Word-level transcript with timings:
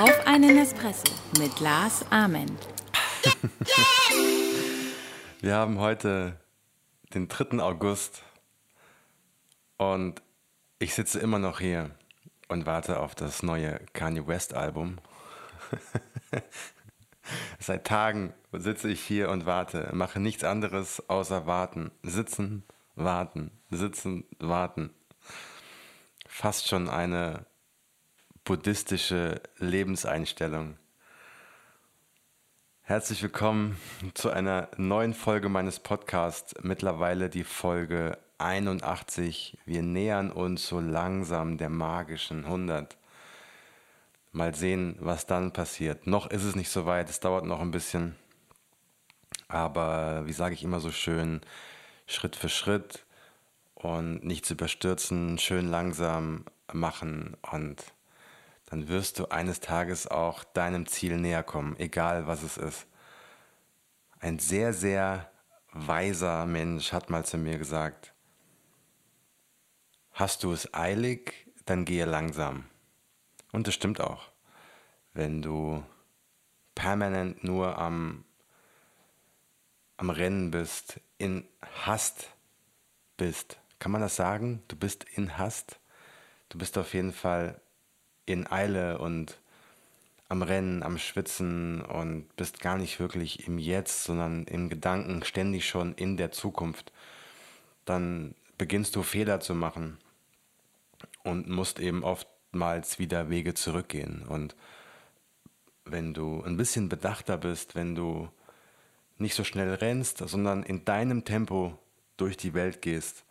Auf 0.00 0.26
einen 0.26 0.56
Espresso 0.56 1.12
mit 1.38 1.60
Lars 1.60 2.06
Amen. 2.10 2.56
Wir 5.42 5.54
haben 5.54 5.78
heute 5.78 6.40
den 7.12 7.28
3. 7.28 7.60
August 7.60 8.22
und 9.76 10.22
ich 10.78 10.94
sitze 10.94 11.18
immer 11.18 11.38
noch 11.38 11.60
hier 11.60 11.90
und 12.48 12.66
warte 12.66 13.00
auf 13.00 13.14
das 13.14 13.42
neue 13.42 13.80
Kanye 13.92 14.26
West 14.26 14.54
Album. 14.54 14.98
Seit 17.58 17.86
Tagen 17.86 18.32
sitze 18.52 18.88
ich 18.88 19.02
hier 19.02 19.30
und 19.30 19.46
warte, 19.46 19.90
mache 19.92 20.20
nichts 20.20 20.44
anderes 20.44 21.08
außer 21.08 21.46
warten, 21.46 21.90
sitzen, 22.02 22.64
warten, 22.94 23.50
sitzen, 23.70 24.24
warten. 24.38 24.90
Fast 26.26 26.68
schon 26.68 26.88
eine 26.88 27.46
buddhistische 28.44 29.40
Lebenseinstellung. 29.58 30.76
Herzlich 32.82 33.22
willkommen 33.22 33.76
zu 34.14 34.30
einer 34.30 34.68
neuen 34.76 35.14
Folge 35.14 35.48
meines 35.48 35.78
Podcasts, 35.78 36.54
mittlerweile 36.62 37.30
die 37.30 37.44
Folge 37.44 38.18
81. 38.38 39.58
Wir 39.64 39.82
nähern 39.82 40.32
uns 40.32 40.66
so 40.66 40.80
langsam 40.80 41.56
der 41.58 41.68
magischen 41.68 42.44
100. 42.44 42.96
Mal 44.32 44.54
sehen, 44.54 44.96
was 45.00 45.26
dann 45.26 45.52
passiert. 45.52 46.06
Noch 46.06 46.28
ist 46.30 46.44
es 46.44 46.56
nicht 46.56 46.70
so 46.70 46.86
weit, 46.86 47.10
es 47.10 47.20
dauert 47.20 47.44
noch 47.44 47.60
ein 47.60 47.70
bisschen. 47.70 48.16
Aber 49.46 50.26
wie 50.26 50.32
sage 50.32 50.54
ich 50.54 50.64
immer 50.64 50.80
so 50.80 50.90
schön, 50.90 51.40
Schritt 52.10 52.36
für 52.36 52.48
Schritt 52.48 53.06
und 53.74 54.24
nichts 54.24 54.50
überstürzen, 54.50 55.38
schön 55.38 55.68
langsam 55.68 56.44
machen 56.72 57.36
und 57.52 57.82
dann 58.66 58.88
wirst 58.88 59.18
du 59.18 59.26
eines 59.26 59.60
Tages 59.60 60.06
auch 60.06 60.44
deinem 60.44 60.86
Ziel 60.86 61.16
näher 61.18 61.42
kommen, 61.42 61.76
egal 61.78 62.26
was 62.26 62.42
es 62.42 62.56
ist. 62.56 62.86
Ein 64.20 64.38
sehr, 64.38 64.72
sehr 64.72 65.30
weiser 65.72 66.46
Mensch 66.46 66.92
hat 66.92 67.10
mal 67.10 67.24
zu 67.24 67.38
mir 67.38 67.58
gesagt, 67.58 68.12
hast 70.12 70.44
du 70.44 70.52
es 70.52 70.72
eilig, 70.74 71.46
dann 71.64 71.84
gehe 71.84 72.04
langsam. 72.04 72.64
Und 73.52 73.66
das 73.66 73.74
stimmt 73.74 74.00
auch. 74.00 74.30
Wenn 75.14 75.42
du 75.42 75.82
permanent 76.74 77.42
nur 77.42 77.78
am, 77.78 78.24
am 80.00 80.08
Rennen 80.08 80.50
bist, 80.50 80.98
in 81.18 81.44
Hast 81.82 82.30
bist, 83.18 83.58
kann 83.78 83.92
man 83.92 84.00
das 84.00 84.16
sagen? 84.16 84.62
Du 84.66 84.74
bist 84.74 85.04
in 85.14 85.36
Hast? 85.36 85.78
Du 86.48 86.56
bist 86.56 86.78
auf 86.78 86.94
jeden 86.94 87.12
Fall 87.12 87.60
in 88.24 88.50
Eile 88.50 88.98
und 88.98 89.38
am 90.30 90.40
Rennen, 90.40 90.82
am 90.82 90.96
Schwitzen 90.96 91.82
und 91.82 92.34
bist 92.36 92.60
gar 92.60 92.78
nicht 92.78 92.98
wirklich 92.98 93.46
im 93.46 93.58
Jetzt, 93.58 94.04
sondern 94.04 94.44
im 94.44 94.70
Gedanken 94.70 95.22
ständig 95.22 95.68
schon 95.68 95.94
in 95.94 96.16
der 96.16 96.32
Zukunft, 96.32 96.92
dann 97.84 98.34
beginnst 98.56 98.96
du 98.96 99.02
Fehler 99.02 99.40
zu 99.40 99.54
machen 99.54 99.98
und 101.24 101.46
musst 101.46 101.78
eben 101.78 102.04
oftmals 102.04 102.98
wieder 102.98 103.28
Wege 103.28 103.52
zurückgehen. 103.52 104.26
Und 104.26 104.56
wenn 105.84 106.14
du 106.14 106.42
ein 106.42 106.56
bisschen 106.56 106.88
bedachter 106.88 107.36
bist, 107.36 107.74
wenn 107.74 107.94
du 107.94 108.30
nicht 109.20 109.34
so 109.34 109.44
schnell 109.44 109.74
rennst, 109.74 110.18
sondern 110.18 110.62
in 110.62 110.84
deinem 110.84 111.24
Tempo 111.24 111.78
durch 112.16 112.36
die 112.36 112.54
Welt 112.54 112.82
gehst, 112.82 113.24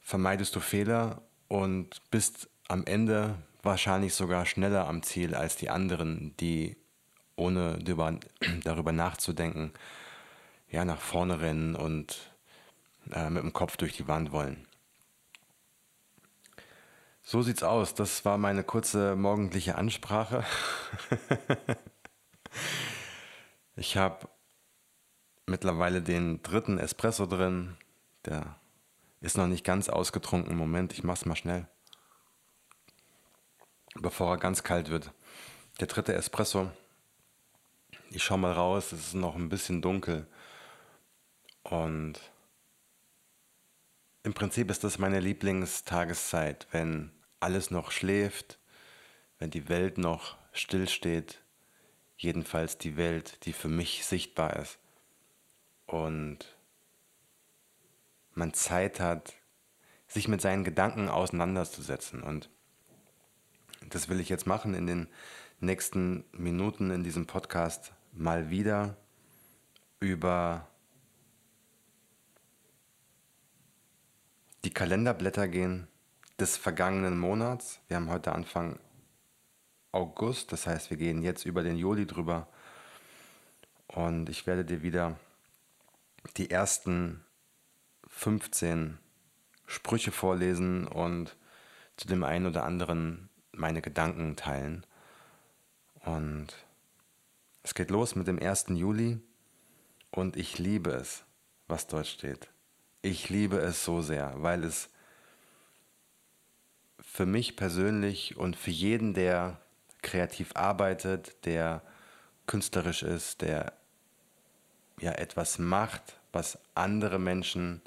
vermeidest 0.00 0.54
du 0.56 0.60
Fehler 0.60 1.22
und 1.48 2.00
bist 2.10 2.48
am 2.68 2.84
Ende 2.86 3.36
wahrscheinlich 3.62 4.14
sogar 4.14 4.46
schneller 4.46 4.88
am 4.88 5.02
Ziel 5.02 5.34
als 5.34 5.56
die 5.56 5.70
anderen, 5.70 6.36
die 6.38 6.76
ohne 7.36 7.78
darüber 8.64 8.92
nachzudenken, 8.92 9.72
ja, 10.68 10.84
nach 10.84 11.00
vorne 11.00 11.40
rennen 11.40 11.76
und 11.76 12.32
äh, 13.12 13.30
mit 13.30 13.42
dem 13.42 13.52
Kopf 13.52 13.76
durch 13.76 13.96
die 13.96 14.08
Wand 14.08 14.32
wollen. 14.32 14.66
So 17.22 17.42
sieht's 17.42 17.62
aus. 17.62 17.94
Das 17.94 18.24
war 18.24 18.36
meine 18.36 18.64
kurze 18.64 19.14
morgendliche 19.16 19.76
Ansprache. 19.76 20.44
ich 23.76 23.96
habe 23.96 24.28
mittlerweile 25.46 26.02
den 26.02 26.42
dritten 26.42 26.78
Espresso 26.78 27.26
drin. 27.26 27.76
Der 28.24 28.56
ist 29.20 29.36
noch 29.36 29.46
nicht 29.46 29.64
ganz 29.64 29.88
ausgetrunken. 29.88 30.56
Moment, 30.56 30.92
ich 30.92 31.04
mach's 31.04 31.26
mal 31.26 31.36
schnell 31.36 31.68
bevor 33.94 34.32
er 34.32 34.38
ganz 34.38 34.62
kalt 34.62 34.88
wird. 34.88 35.12
Der 35.80 35.86
dritte 35.86 36.14
Espresso. 36.14 36.70
Ich 38.10 38.22
schaue 38.22 38.38
mal 38.38 38.52
raus, 38.52 38.92
es 38.92 39.08
ist 39.08 39.14
noch 39.14 39.36
ein 39.36 39.48
bisschen 39.48 39.82
dunkel. 39.82 40.26
Und 41.62 42.20
im 44.22 44.34
Prinzip 44.34 44.70
ist 44.70 44.84
das 44.84 44.98
meine 44.98 45.20
Lieblingstageszeit, 45.20 46.66
wenn 46.70 47.10
alles 47.40 47.70
noch 47.70 47.90
schläft, 47.90 48.58
wenn 49.38 49.50
die 49.50 49.68
Welt 49.68 49.98
noch 49.98 50.36
stillsteht. 50.52 51.40
Jedenfalls 52.16 52.78
die 52.78 52.96
Welt, 52.96 53.44
die 53.46 53.52
für 53.52 53.68
mich 53.68 54.04
sichtbar 54.04 54.56
ist. 54.56 54.78
Und 55.92 56.38
man 58.32 58.54
Zeit 58.54 58.98
hat, 58.98 59.34
sich 60.08 60.26
mit 60.26 60.40
seinen 60.40 60.64
Gedanken 60.64 61.10
auseinanderzusetzen. 61.10 62.22
Und 62.22 62.48
das 63.90 64.08
will 64.08 64.18
ich 64.18 64.30
jetzt 64.30 64.46
machen 64.46 64.72
in 64.72 64.86
den 64.86 65.06
nächsten 65.60 66.24
Minuten 66.32 66.90
in 66.90 67.04
diesem 67.04 67.26
Podcast 67.26 67.92
mal 68.12 68.48
wieder 68.48 68.96
über 70.00 70.66
die 74.64 74.72
Kalenderblätter 74.72 75.46
gehen 75.46 75.88
des 76.40 76.56
vergangenen 76.56 77.18
Monats. 77.18 77.80
Wir 77.88 77.98
haben 77.98 78.08
heute 78.08 78.32
Anfang 78.32 78.78
August, 79.90 80.52
das 80.52 80.66
heißt, 80.66 80.88
wir 80.88 80.96
gehen 80.96 81.20
jetzt 81.20 81.44
über 81.44 81.62
den 81.62 81.76
Juli 81.76 82.06
drüber. 82.06 82.48
Und 83.88 84.30
ich 84.30 84.46
werde 84.46 84.64
dir 84.64 84.82
wieder 84.82 85.18
die 86.36 86.50
ersten 86.50 87.24
15 88.08 88.98
Sprüche 89.66 90.12
vorlesen 90.12 90.86
und 90.86 91.36
zu 91.96 92.08
dem 92.08 92.24
einen 92.24 92.46
oder 92.46 92.64
anderen 92.64 93.28
meine 93.52 93.82
Gedanken 93.82 94.36
teilen. 94.36 94.84
Und 96.04 96.48
es 97.62 97.74
geht 97.74 97.90
los 97.90 98.14
mit 98.16 98.26
dem 98.26 98.38
1. 98.38 98.66
Juli 98.68 99.20
und 100.10 100.36
ich 100.36 100.58
liebe 100.58 100.90
es, 100.90 101.24
was 101.68 101.86
dort 101.86 102.06
steht. 102.06 102.50
Ich 103.02 103.28
liebe 103.30 103.58
es 103.58 103.84
so 103.84 104.00
sehr, 104.00 104.34
weil 104.36 104.64
es 104.64 104.90
für 107.00 107.26
mich 107.26 107.56
persönlich 107.56 108.36
und 108.36 108.56
für 108.56 108.70
jeden, 108.70 109.14
der 109.14 109.60
kreativ 110.02 110.52
arbeitet, 110.54 111.44
der 111.44 111.82
künstlerisch 112.46 113.02
ist, 113.02 113.42
der 113.42 113.72
ja 115.00 115.12
etwas 115.12 115.58
macht, 115.58 116.18
was 116.32 116.58
andere 116.74 117.18
Menschen 117.18 117.82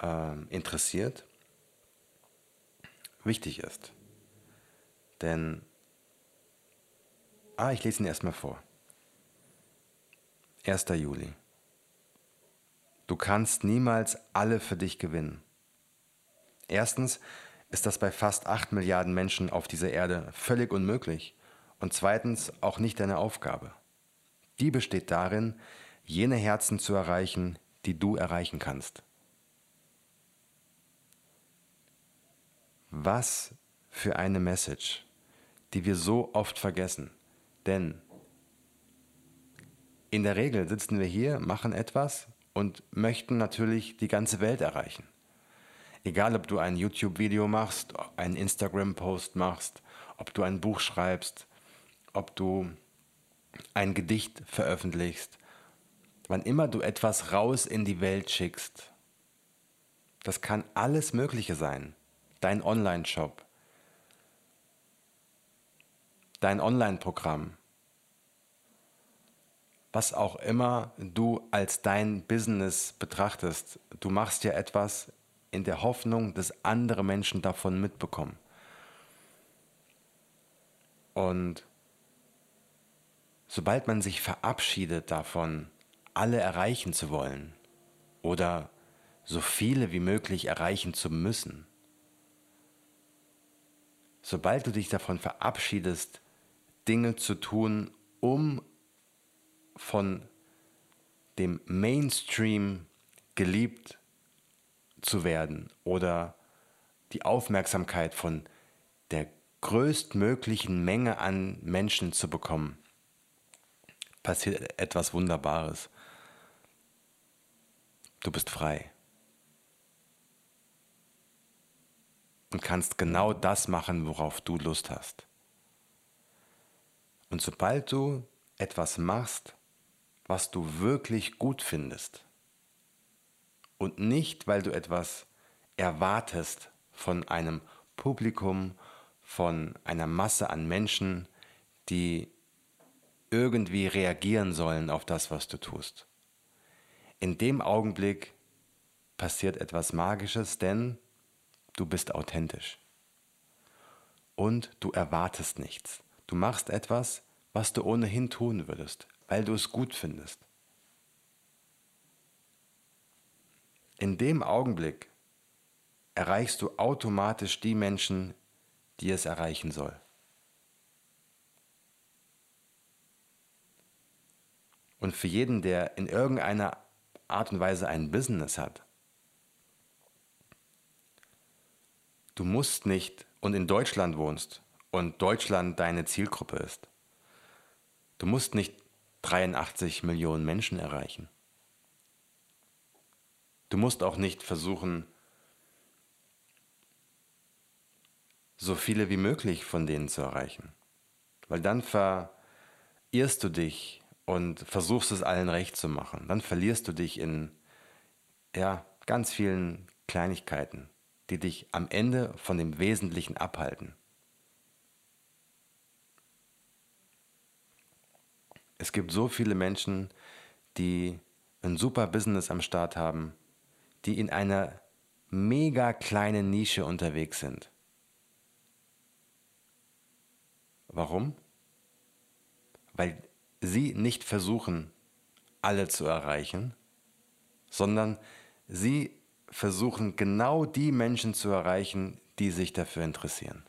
äh, 0.00 0.36
interessiert, 0.48 1.24
wichtig 3.24 3.60
ist. 3.60 3.92
Denn, 5.20 5.62
ah, 7.56 7.72
ich 7.72 7.84
lese 7.84 8.02
ihn 8.02 8.06
erstmal 8.06 8.32
vor. 8.32 8.62
1. 10.66 10.86
Juli. 10.90 11.32
Du 13.06 13.16
kannst 13.16 13.64
niemals 13.64 14.16
alle 14.32 14.60
für 14.60 14.76
dich 14.76 14.98
gewinnen. 14.98 15.42
Erstens 16.68 17.20
ist 17.70 17.86
das 17.86 17.98
bei 17.98 18.12
fast 18.12 18.46
8 18.46 18.72
Milliarden 18.72 19.12
Menschen 19.12 19.50
auf 19.50 19.66
dieser 19.66 19.90
Erde 19.90 20.28
völlig 20.32 20.72
unmöglich. 20.72 21.34
Und 21.80 21.92
zweitens 21.92 22.52
auch 22.60 22.78
nicht 22.78 23.00
deine 23.00 23.18
Aufgabe. 23.18 23.72
Die 24.60 24.70
besteht 24.70 25.10
darin, 25.10 25.54
jene 26.04 26.36
Herzen 26.36 26.78
zu 26.78 26.94
erreichen, 26.94 27.58
die 27.84 27.98
du 27.98 28.16
erreichen 28.16 28.58
kannst. 28.58 29.02
Was 32.90 33.54
für 33.90 34.16
eine 34.16 34.40
Message 34.40 35.04
die 35.74 35.84
wir 35.84 35.96
so 35.96 36.30
oft 36.34 36.58
vergessen. 36.58 37.10
Denn 37.66 38.00
in 40.10 40.22
der 40.22 40.36
Regel 40.36 40.68
sitzen 40.68 40.98
wir 40.98 41.06
hier, 41.06 41.40
machen 41.40 41.72
etwas 41.72 42.28
und 42.52 42.82
möchten 42.90 43.38
natürlich 43.38 43.96
die 43.96 44.08
ganze 44.08 44.40
Welt 44.40 44.60
erreichen. 44.60 45.04
Egal, 46.04 46.34
ob 46.34 46.46
du 46.48 46.58
ein 46.58 46.76
YouTube-Video 46.76 47.46
machst, 47.46 47.94
einen 48.16 48.36
Instagram-Post 48.36 49.36
machst, 49.36 49.82
ob 50.18 50.34
du 50.34 50.42
ein 50.42 50.60
Buch 50.60 50.80
schreibst, 50.80 51.46
ob 52.12 52.34
du 52.36 52.70
ein 53.74 53.94
Gedicht 53.94 54.42
veröffentlichst, 54.46 55.38
wann 56.28 56.42
immer 56.42 56.68
du 56.68 56.80
etwas 56.80 57.32
raus 57.32 57.66
in 57.66 57.84
die 57.84 58.00
Welt 58.00 58.30
schickst, 58.30 58.92
Das 60.24 60.40
kann 60.40 60.64
alles 60.74 61.12
Mögliche 61.12 61.54
sein. 61.54 61.94
Dein 62.40 62.62
Online-Shop, 62.62 63.44
dein 66.40 66.60
Online-Programm, 66.60 67.56
was 69.92 70.14
auch 70.14 70.36
immer 70.36 70.92
du 70.96 71.46
als 71.50 71.82
dein 71.82 72.22
Business 72.22 72.92
betrachtest. 72.92 73.78
Du 74.00 74.10
machst 74.10 74.42
ja 74.44 74.52
etwas 74.52 75.12
in 75.50 75.64
der 75.64 75.82
Hoffnung, 75.82 76.34
dass 76.34 76.64
andere 76.64 77.04
Menschen 77.04 77.42
davon 77.42 77.80
mitbekommen. 77.80 78.38
Und 81.14 81.64
sobald 83.54 83.86
man 83.86 84.00
sich 84.00 84.22
verabschiedet 84.22 85.10
davon, 85.10 85.68
alle 86.14 86.40
erreichen 86.40 86.94
zu 86.94 87.10
wollen 87.10 87.52
oder 88.22 88.70
so 89.24 89.42
viele 89.42 89.92
wie 89.92 90.00
möglich 90.00 90.46
erreichen 90.46 90.94
zu 90.94 91.10
müssen, 91.10 91.66
sobald 94.22 94.66
du 94.66 94.70
dich 94.70 94.88
davon 94.88 95.18
verabschiedest, 95.18 96.22
Dinge 96.88 97.16
zu 97.16 97.34
tun, 97.34 97.90
um 98.20 98.62
von 99.76 100.26
dem 101.38 101.60
Mainstream 101.66 102.86
geliebt 103.34 103.98
zu 105.02 105.24
werden 105.24 105.70
oder 105.84 106.36
die 107.12 107.26
Aufmerksamkeit 107.26 108.14
von 108.14 108.44
der 109.10 109.30
größtmöglichen 109.60 110.82
Menge 110.86 111.18
an 111.18 111.58
Menschen 111.60 112.14
zu 112.14 112.30
bekommen, 112.30 112.78
passiert 114.22 114.78
etwas 114.78 115.12
Wunderbares. 115.14 115.90
Du 118.20 118.30
bist 118.30 118.50
frei. 118.50 118.90
Und 122.52 122.62
kannst 122.62 122.98
genau 122.98 123.32
das 123.32 123.66
machen, 123.68 124.06
worauf 124.06 124.40
du 124.40 124.56
Lust 124.58 124.90
hast. 124.90 125.26
Und 127.30 127.40
sobald 127.40 127.90
du 127.90 128.26
etwas 128.58 128.98
machst, 128.98 129.54
was 130.26 130.50
du 130.50 130.78
wirklich 130.78 131.38
gut 131.38 131.62
findest, 131.62 132.24
und 133.82 133.98
nicht, 133.98 134.46
weil 134.46 134.62
du 134.62 134.70
etwas 134.70 135.26
erwartest 135.76 136.70
von 136.92 137.26
einem 137.26 137.60
Publikum, 137.96 138.78
von 139.22 139.74
einer 139.82 140.06
Masse 140.06 140.50
an 140.50 140.68
Menschen, 140.68 141.26
die 141.88 142.31
irgendwie 143.32 143.86
reagieren 143.86 144.52
sollen 144.52 144.90
auf 144.90 145.04
das, 145.04 145.30
was 145.30 145.48
du 145.48 145.56
tust. 145.56 146.06
In 147.18 147.38
dem 147.38 147.62
Augenblick 147.62 148.34
passiert 149.16 149.56
etwas 149.56 149.92
Magisches, 149.92 150.58
denn 150.58 150.98
du 151.76 151.86
bist 151.86 152.14
authentisch. 152.14 152.78
Und 154.34 154.70
du 154.80 154.90
erwartest 154.90 155.58
nichts. 155.58 156.02
Du 156.26 156.36
machst 156.36 156.68
etwas, 156.68 157.22
was 157.52 157.72
du 157.72 157.82
ohnehin 157.82 158.28
tun 158.28 158.68
würdest, 158.68 159.08
weil 159.28 159.44
du 159.44 159.54
es 159.54 159.70
gut 159.70 159.94
findest. 159.94 160.38
In 163.98 164.18
dem 164.18 164.42
Augenblick 164.42 165.10
erreichst 166.14 166.60
du 166.60 166.76
automatisch 166.76 167.60
die 167.60 167.74
Menschen, 167.74 168.34
die 169.00 169.10
es 169.10 169.24
erreichen 169.24 169.70
soll. 169.70 169.98
Und 175.02 175.16
für 175.16 175.26
jeden, 175.26 175.62
der 175.62 175.98
in 175.98 176.06
irgendeiner 176.06 176.78
Art 177.26 177.50
und 177.50 177.58
Weise 177.58 177.88
ein 177.88 178.12
Business 178.12 178.56
hat, 178.56 178.84
du 182.36 182.44
musst 182.44 182.86
nicht 182.86 183.26
und 183.40 183.54
in 183.54 183.66
Deutschland 183.66 184.16
wohnst 184.16 184.62
und 184.92 185.20
Deutschland 185.20 185.80
deine 185.80 186.04
Zielgruppe 186.04 186.58
ist, 186.58 186.86
du 188.18 188.26
musst 188.26 188.54
nicht 188.54 188.80
83 189.22 190.04
Millionen 190.04 190.44
Menschen 190.44 190.78
erreichen. 190.78 191.28
Du 193.70 193.78
musst 193.78 194.04
auch 194.04 194.16
nicht 194.16 194.44
versuchen, 194.44 195.04
so 198.56 198.76
viele 198.76 199.10
wie 199.10 199.16
möglich 199.16 199.64
von 199.64 199.88
denen 199.88 200.06
zu 200.06 200.22
erreichen. 200.22 200.72
Weil 201.48 201.60
dann 201.60 201.82
verirrst 201.82 203.42
du 203.42 203.48
dich 203.48 204.01
und 204.24 204.60
versuchst 204.60 205.12
es 205.12 205.22
allen 205.22 205.48
recht 205.48 205.76
zu 205.76 205.88
machen. 205.88 206.26
Dann 206.28 206.40
verlierst 206.40 206.86
du 206.88 206.92
dich 206.92 207.18
in 207.18 207.50
ja, 208.54 208.84
ganz 209.06 209.32
vielen 209.32 209.88
Kleinigkeiten, 210.06 210.88
die 211.30 211.38
dich 211.38 211.66
am 211.72 211.88
Ende 211.90 212.34
von 212.36 212.58
dem 212.58 212.78
Wesentlichen 212.78 213.36
abhalten. 213.36 213.94
Es 218.78 218.92
gibt 218.92 219.12
so 219.12 219.28
viele 219.28 219.54
Menschen, 219.54 220.10
die 220.76 221.18
ein 221.62 221.76
super 221.76 222.06
Business 222.06 222.50
am 222.50 222.60
Start 222.60 222.96
haben, 222.96 223.32
die 224.04 224.18
in 224.18 224.30
einer 224.30 224.80
mega 225.30 225.92
kleinen 225.92 226.50
Nische 226.50 226.84
unterwegs 226.84 227.40
sind. 227.40 227.70
Warum? 230.88 231.34
Weil 232.94 233.22
sie 233.62 233.94
nicht 233.94 234.24
versuchen, 234.24 234.90
alle 235.62 235.88
zu 235.88 236.04
erreichen, 236.04 236.74
sondern 237.70 238.18
sie 238.68 239.16
versuchen 239.48 240.16
genau 240.16 240.66
die 240.66 240.92
Menschen 240.92 241.32
zu 241.32 241.48
erreichen, 241.50 242.20
die 242.38 242.50
sich 242.50 242.72
dafür 242.72 243.04
interessieren. 243.04 243.62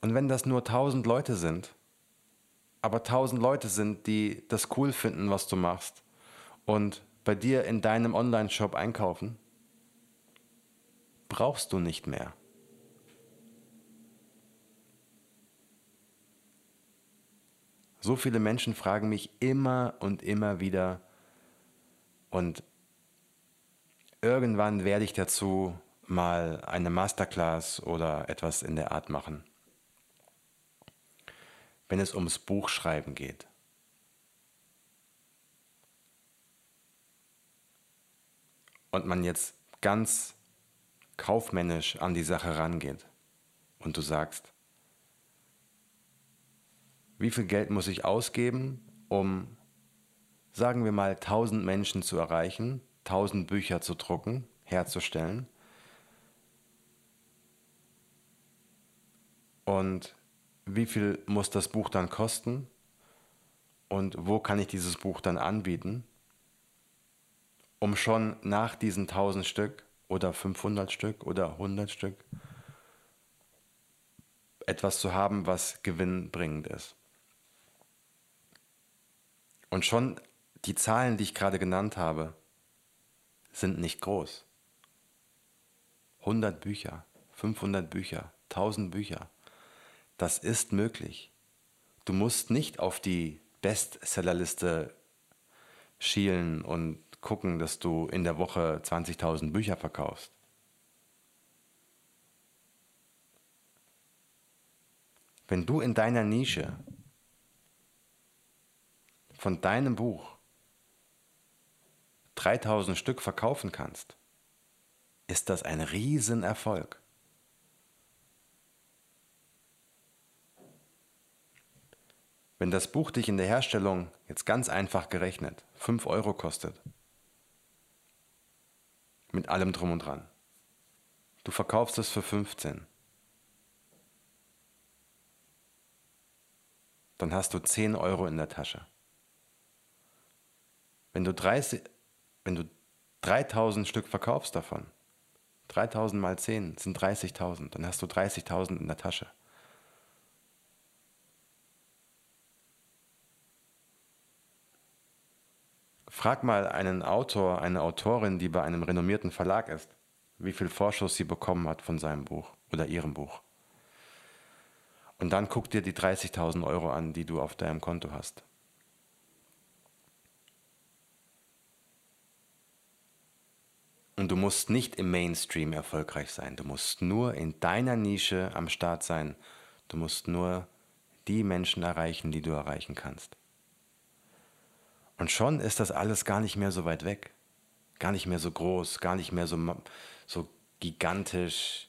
Und 0.00 0.14
wenn 0.14 0.28
das 0.28 0.46
nur 0.46 0.64
tausend 0.64 1.06
Leute 1.06 1.36
sind, 1.36 1.74
aber 2.82 3.02
tausend 3.02 3.40
Leute 3.40 3.68
sind, 3.68 4.06
die 4.06 4.42
das 4.48 4.68
cool 4.76 4.92
finden, 4.92 5.30
was 5.30 5.46
du 5.46 5.56
machst 5.56 6.02
und 6.64 7.02
bei 7.24 7.34
dir 7.34 7.64
in 7.64 7.82
deinem 7.82 8.14
Online-Shop 8.14 8.74
einkaufen, 8.74 9.38
brauchst 11.28 11.72
du 11.72 11.78
nicht 11.78 12.06
mehr. 12.06 12.32
So 18.00 18.16
viele 18.16 18.38
Menschen 18.38 18.74
fragen 18.74 19.08
mich 19.08 19.30
immer 19.40 19.94
und 20.00 20.22
immer 20.22 20.58
wieder 20.58 21.00
und 22.30 22.62
irgendwann 24.22 24.84
werde 24.84 25.04
ich 25.04 25.12
dazu 25.12 25.78
mal 26.06 26.62
eine 26.64 26.90
Masterclass 26.90 27.82
oder 27.82 28.28
etwas 28.28 28.62
in 28.62 28.76
der 28.76 28.92
Art 28.92 29.10
machen. 29.10 29.44
Wenn 31.88 32.00
es 32.00 32.14
ums 32.14 32.38
Buchschreiben 32.38 33.14
geht. 33.14 33.46
Und 38.90 39.06
man 39.06 39.22
jetzt 39.22 39.54
ganz 39.80 40.34
kaufmännisch 41.16 41.96
an 41.96 42.14
die 42.14 42.24
Sache 42.24 42.56
rangeht 42.56 43.06
und 43.78 43.96
du 43.96 44.00
sagst, 44.00 44.52
wie 47.20 47.30
viel 47.30 47.44
Geld 47.44 47.68
muss 47.68 47.86
ich 47.86 48.06
ausgeben, 48.06 48.80
um, 49.08 49.46
sagen 50.52 50.84
wir 50.84 50.92
mal, 50.92 51.10
1000 51.10 51.62
Menschen 51.62 52.02
zu 52.02 52.16
erreichen, 52.16 52.80
1000 53.04 53.46
Bücher 53.46 53.82
zu 53.82 53.94
drucken, 53.94 54.48
herzustellen. 54.64 55.46
Und 59.66 60.16
wie 60.64 60.86
viel 60.86 61.22
muss 61.26 61.50
das 61.50 61.68
Buch 61.68 61.90
dann 61.90 62.08
kosten? 62.08 62.66
Und 63.90 64.16
wo 64.18 64.40
kann 64.40 64.58
ich 64.58 64.68
dieses 64.68 64.96
Buch 64.96 65.20
dann 65.20 65.36
anbieten? 65.36 66.04
Um 67.80 67.96
schon 67.96 68.36
nach 68.40 68.76
diesen 68.76 69.02
1000 69.02 69.44
Stück 69.44 69.84
oder 70.08 70.32
500 70.32 70.90
Stück 70.90 71.24
oder 71.24 71.52
100 71.52 71.90
Stück 71.90 72.24
etwas 74.66 75.00
zu 75.00 75.12
haben, 75.12 75.46
was 75.46 75.82
gewinnbringend 75.82 76.66
ist. 76.66 76.96
Und 79.70 79.86
schon 79.86 80.20
die 80.64 80.74
Zahlen, 80.74 81.16
die 81.16 81.24
ich 81.24 81.34
gerade 81.34 81.58
genannt 81.58 81.96
habe, 81.96 82.34
sind 83.52 83.78
nicht 83.78 84.00
groß. 84.00 84.44
100 86.20 86.60
Bücher, 86.60 87.04
500 87.32 87.88
Bücher, 87.88 88.32
1000 88.50 88.90
Bücher. 88.90 89.30
Das 90.18 90.38
ist 90.38 90.72
möglich. 90.72 91.30
Du 92.04 92.12
musst 92.12 92.50
nicht 92.50 92.78
auf 92.78 93.00
die 93.00 93.40
Bestsellerliste 93.62 94.94
schielen 95.98 96.62
und 96.62 96.98
gucken, 97.20 97.58
dass 97.58 97.78
du 97.78 98.06
in 98.08 98.24
der 98.24 98.38
Woche 98.38 98.80
20.000 98.84 99.52
Bücher 99.52 99.76
verkaufst. 99.76 100.32
Wenn 105.48 105.66
du 105.66 105.80
in 105.80 105.94
deiner 105.94 106.24
Nische 106.24 106.78
von 109.40 109.62
deinem 109.62 109.96
Buch 109.96 110.36
3000 112.34 112.98
Stück 112.98 113.22
verkaufen 113.22 113.72
kannst, 113.72 114.18
ist 115.28 115.48
das 115.48 115.62
ein 115.62 115.80
Riesenerfolg. 115.80 117.00
Wenn 122.58 122.70
das 122.70 122.92
Buch 122.92 123.10
dich 123.10 123.30
in 123.30 123.38
der 123.38 123.46
Herstellung 123.46 124.10
jetzt 124.28 124.44
ganz 124.44 124.68
einfach 124.68 125.08
gerechnet 125.08 125.64
5 125.76 126.04
Euro 126.04 126.34
kostet, 126.34 126.78
mit 129.32 129.48
allem 129.48 129.72
drum 129.72 129.92
und 129.92 130.00
dran, 130.00 130.28
du 131.44 131.50
verkaufst 131.50 131.96
es 131.96 132.10
für 132.10 132.20
15, 132.20 132.86
dann 137.16 137.32
hast 137.32 137.54
du 137.54 137.58
10 137.58 137.96
Euro 137.96 138.26
in 138.26 138.36
der 138.36 138.50
Tasche. 138.50 138.86
Wenn 141.12 141.24
du, 141.24 141.34
30, 141.34 141.82
wenn 142.44 142.54
du 142.54 142.64
3000 143.22 143.86
Stück 143.86 144.06
verkaufst 144.06 144.54
davon, 144.54 144.86
3000 145.68 146.20
mal 146.20 146.38
10 146.38 146.78
sind 146.78 146.98
30.000, 146.98 147.70
dann 147.70 147.86
hast 147.86 148.02
du 148.02 148.06
30.000 148.06 148.78
in 148.78 148.86
der 148.86 148.96
Tasche. 148.96 149.26
Frag 156.08 156.42
mal 156.42 156.66
einen 156.66 157.02
Autor, 157.02 157.62
eine 157.62 157.82
Autorin, 157.82 158.40
die 158.40 158.48
bei 158.48 158.62
einem 158.62 158.82
renommierten 158.82 159.30
Verlag 159.30 159.68
ist, 159.68 159.94
wie 160.38 160.52
viel 160.52 160.68
Vorschuss 160.68 161.14
sie 161.14 161.24
bekommen 161.24 161.68
hat 161.68 161.82
von 161.82 161.98
seinem 161.98 162.24
Buch 162.24 162.50
oder 162.72 162.86
ihrem 162.86 163.14
Buch. 163.14 163.42
Und 165.18 165.30
dann 165.30 165.48
guck 165.48 165.70
dir 165.70 165.82
die 165.82 165.92
30.000 165.92 166.64
Euro 166.64 166.90
an, 166.90 167.12
die 167.12 167.24
du 167.24 167.40
auf 167.40 167.54
deinem 167.54 167.80
Konto 167.80 168.10
hast. 168.10 168.42
Und 174.20 174.28
du 174.28 174.36
musst 174.36 174.68
nicht 174.68 174.96
im 174.96 175.10
Mainstream 175.10 175.72
erfolgreich 175.72 176.30
sein. 176.30 176.54
Du 176.54 176.62
musst 176.62 177.00
nur 177.00 177.32
in 177.32 177.58
deiner 177.60 177.96
Nische 177.96 178.50
am 178.52 178.68
Start 178.68 179.02
sein. 179.02 179.34
Du 179.88 179.96
musst 179.96 180.28
nur 180.28 180.66
die 181.26 181.42
Menschen 181.42 181.82
erreichen, 181.82 182.30
die 182.30 182.42
du 182.42 182.50
erreichen 182.50 182.94
kannst. 182.94 183.34
Und 185.16 185.30
schon 185.30 185.58
ist 185.58 185.80
das 185.80 185.90
alles 185.90 186.26
gar 186.26 186.40
nicht 186.40 186.56
mehr 186.56 186.70
so 186.70 186.84
weit 186.84 187.06
weg, 187.06 187.32
gar 187.98 188.12
nicht 188.12 188.26
mehr 188.26 188.38
so 188.38 188.50
groß, 188.50 188.98
gar 188.98 189.16
nicht 189.16 189.32
mehr 189.32 189.46
so, 189.46 189.58
so 190.26 190.46
gigantisch 190.80 191.88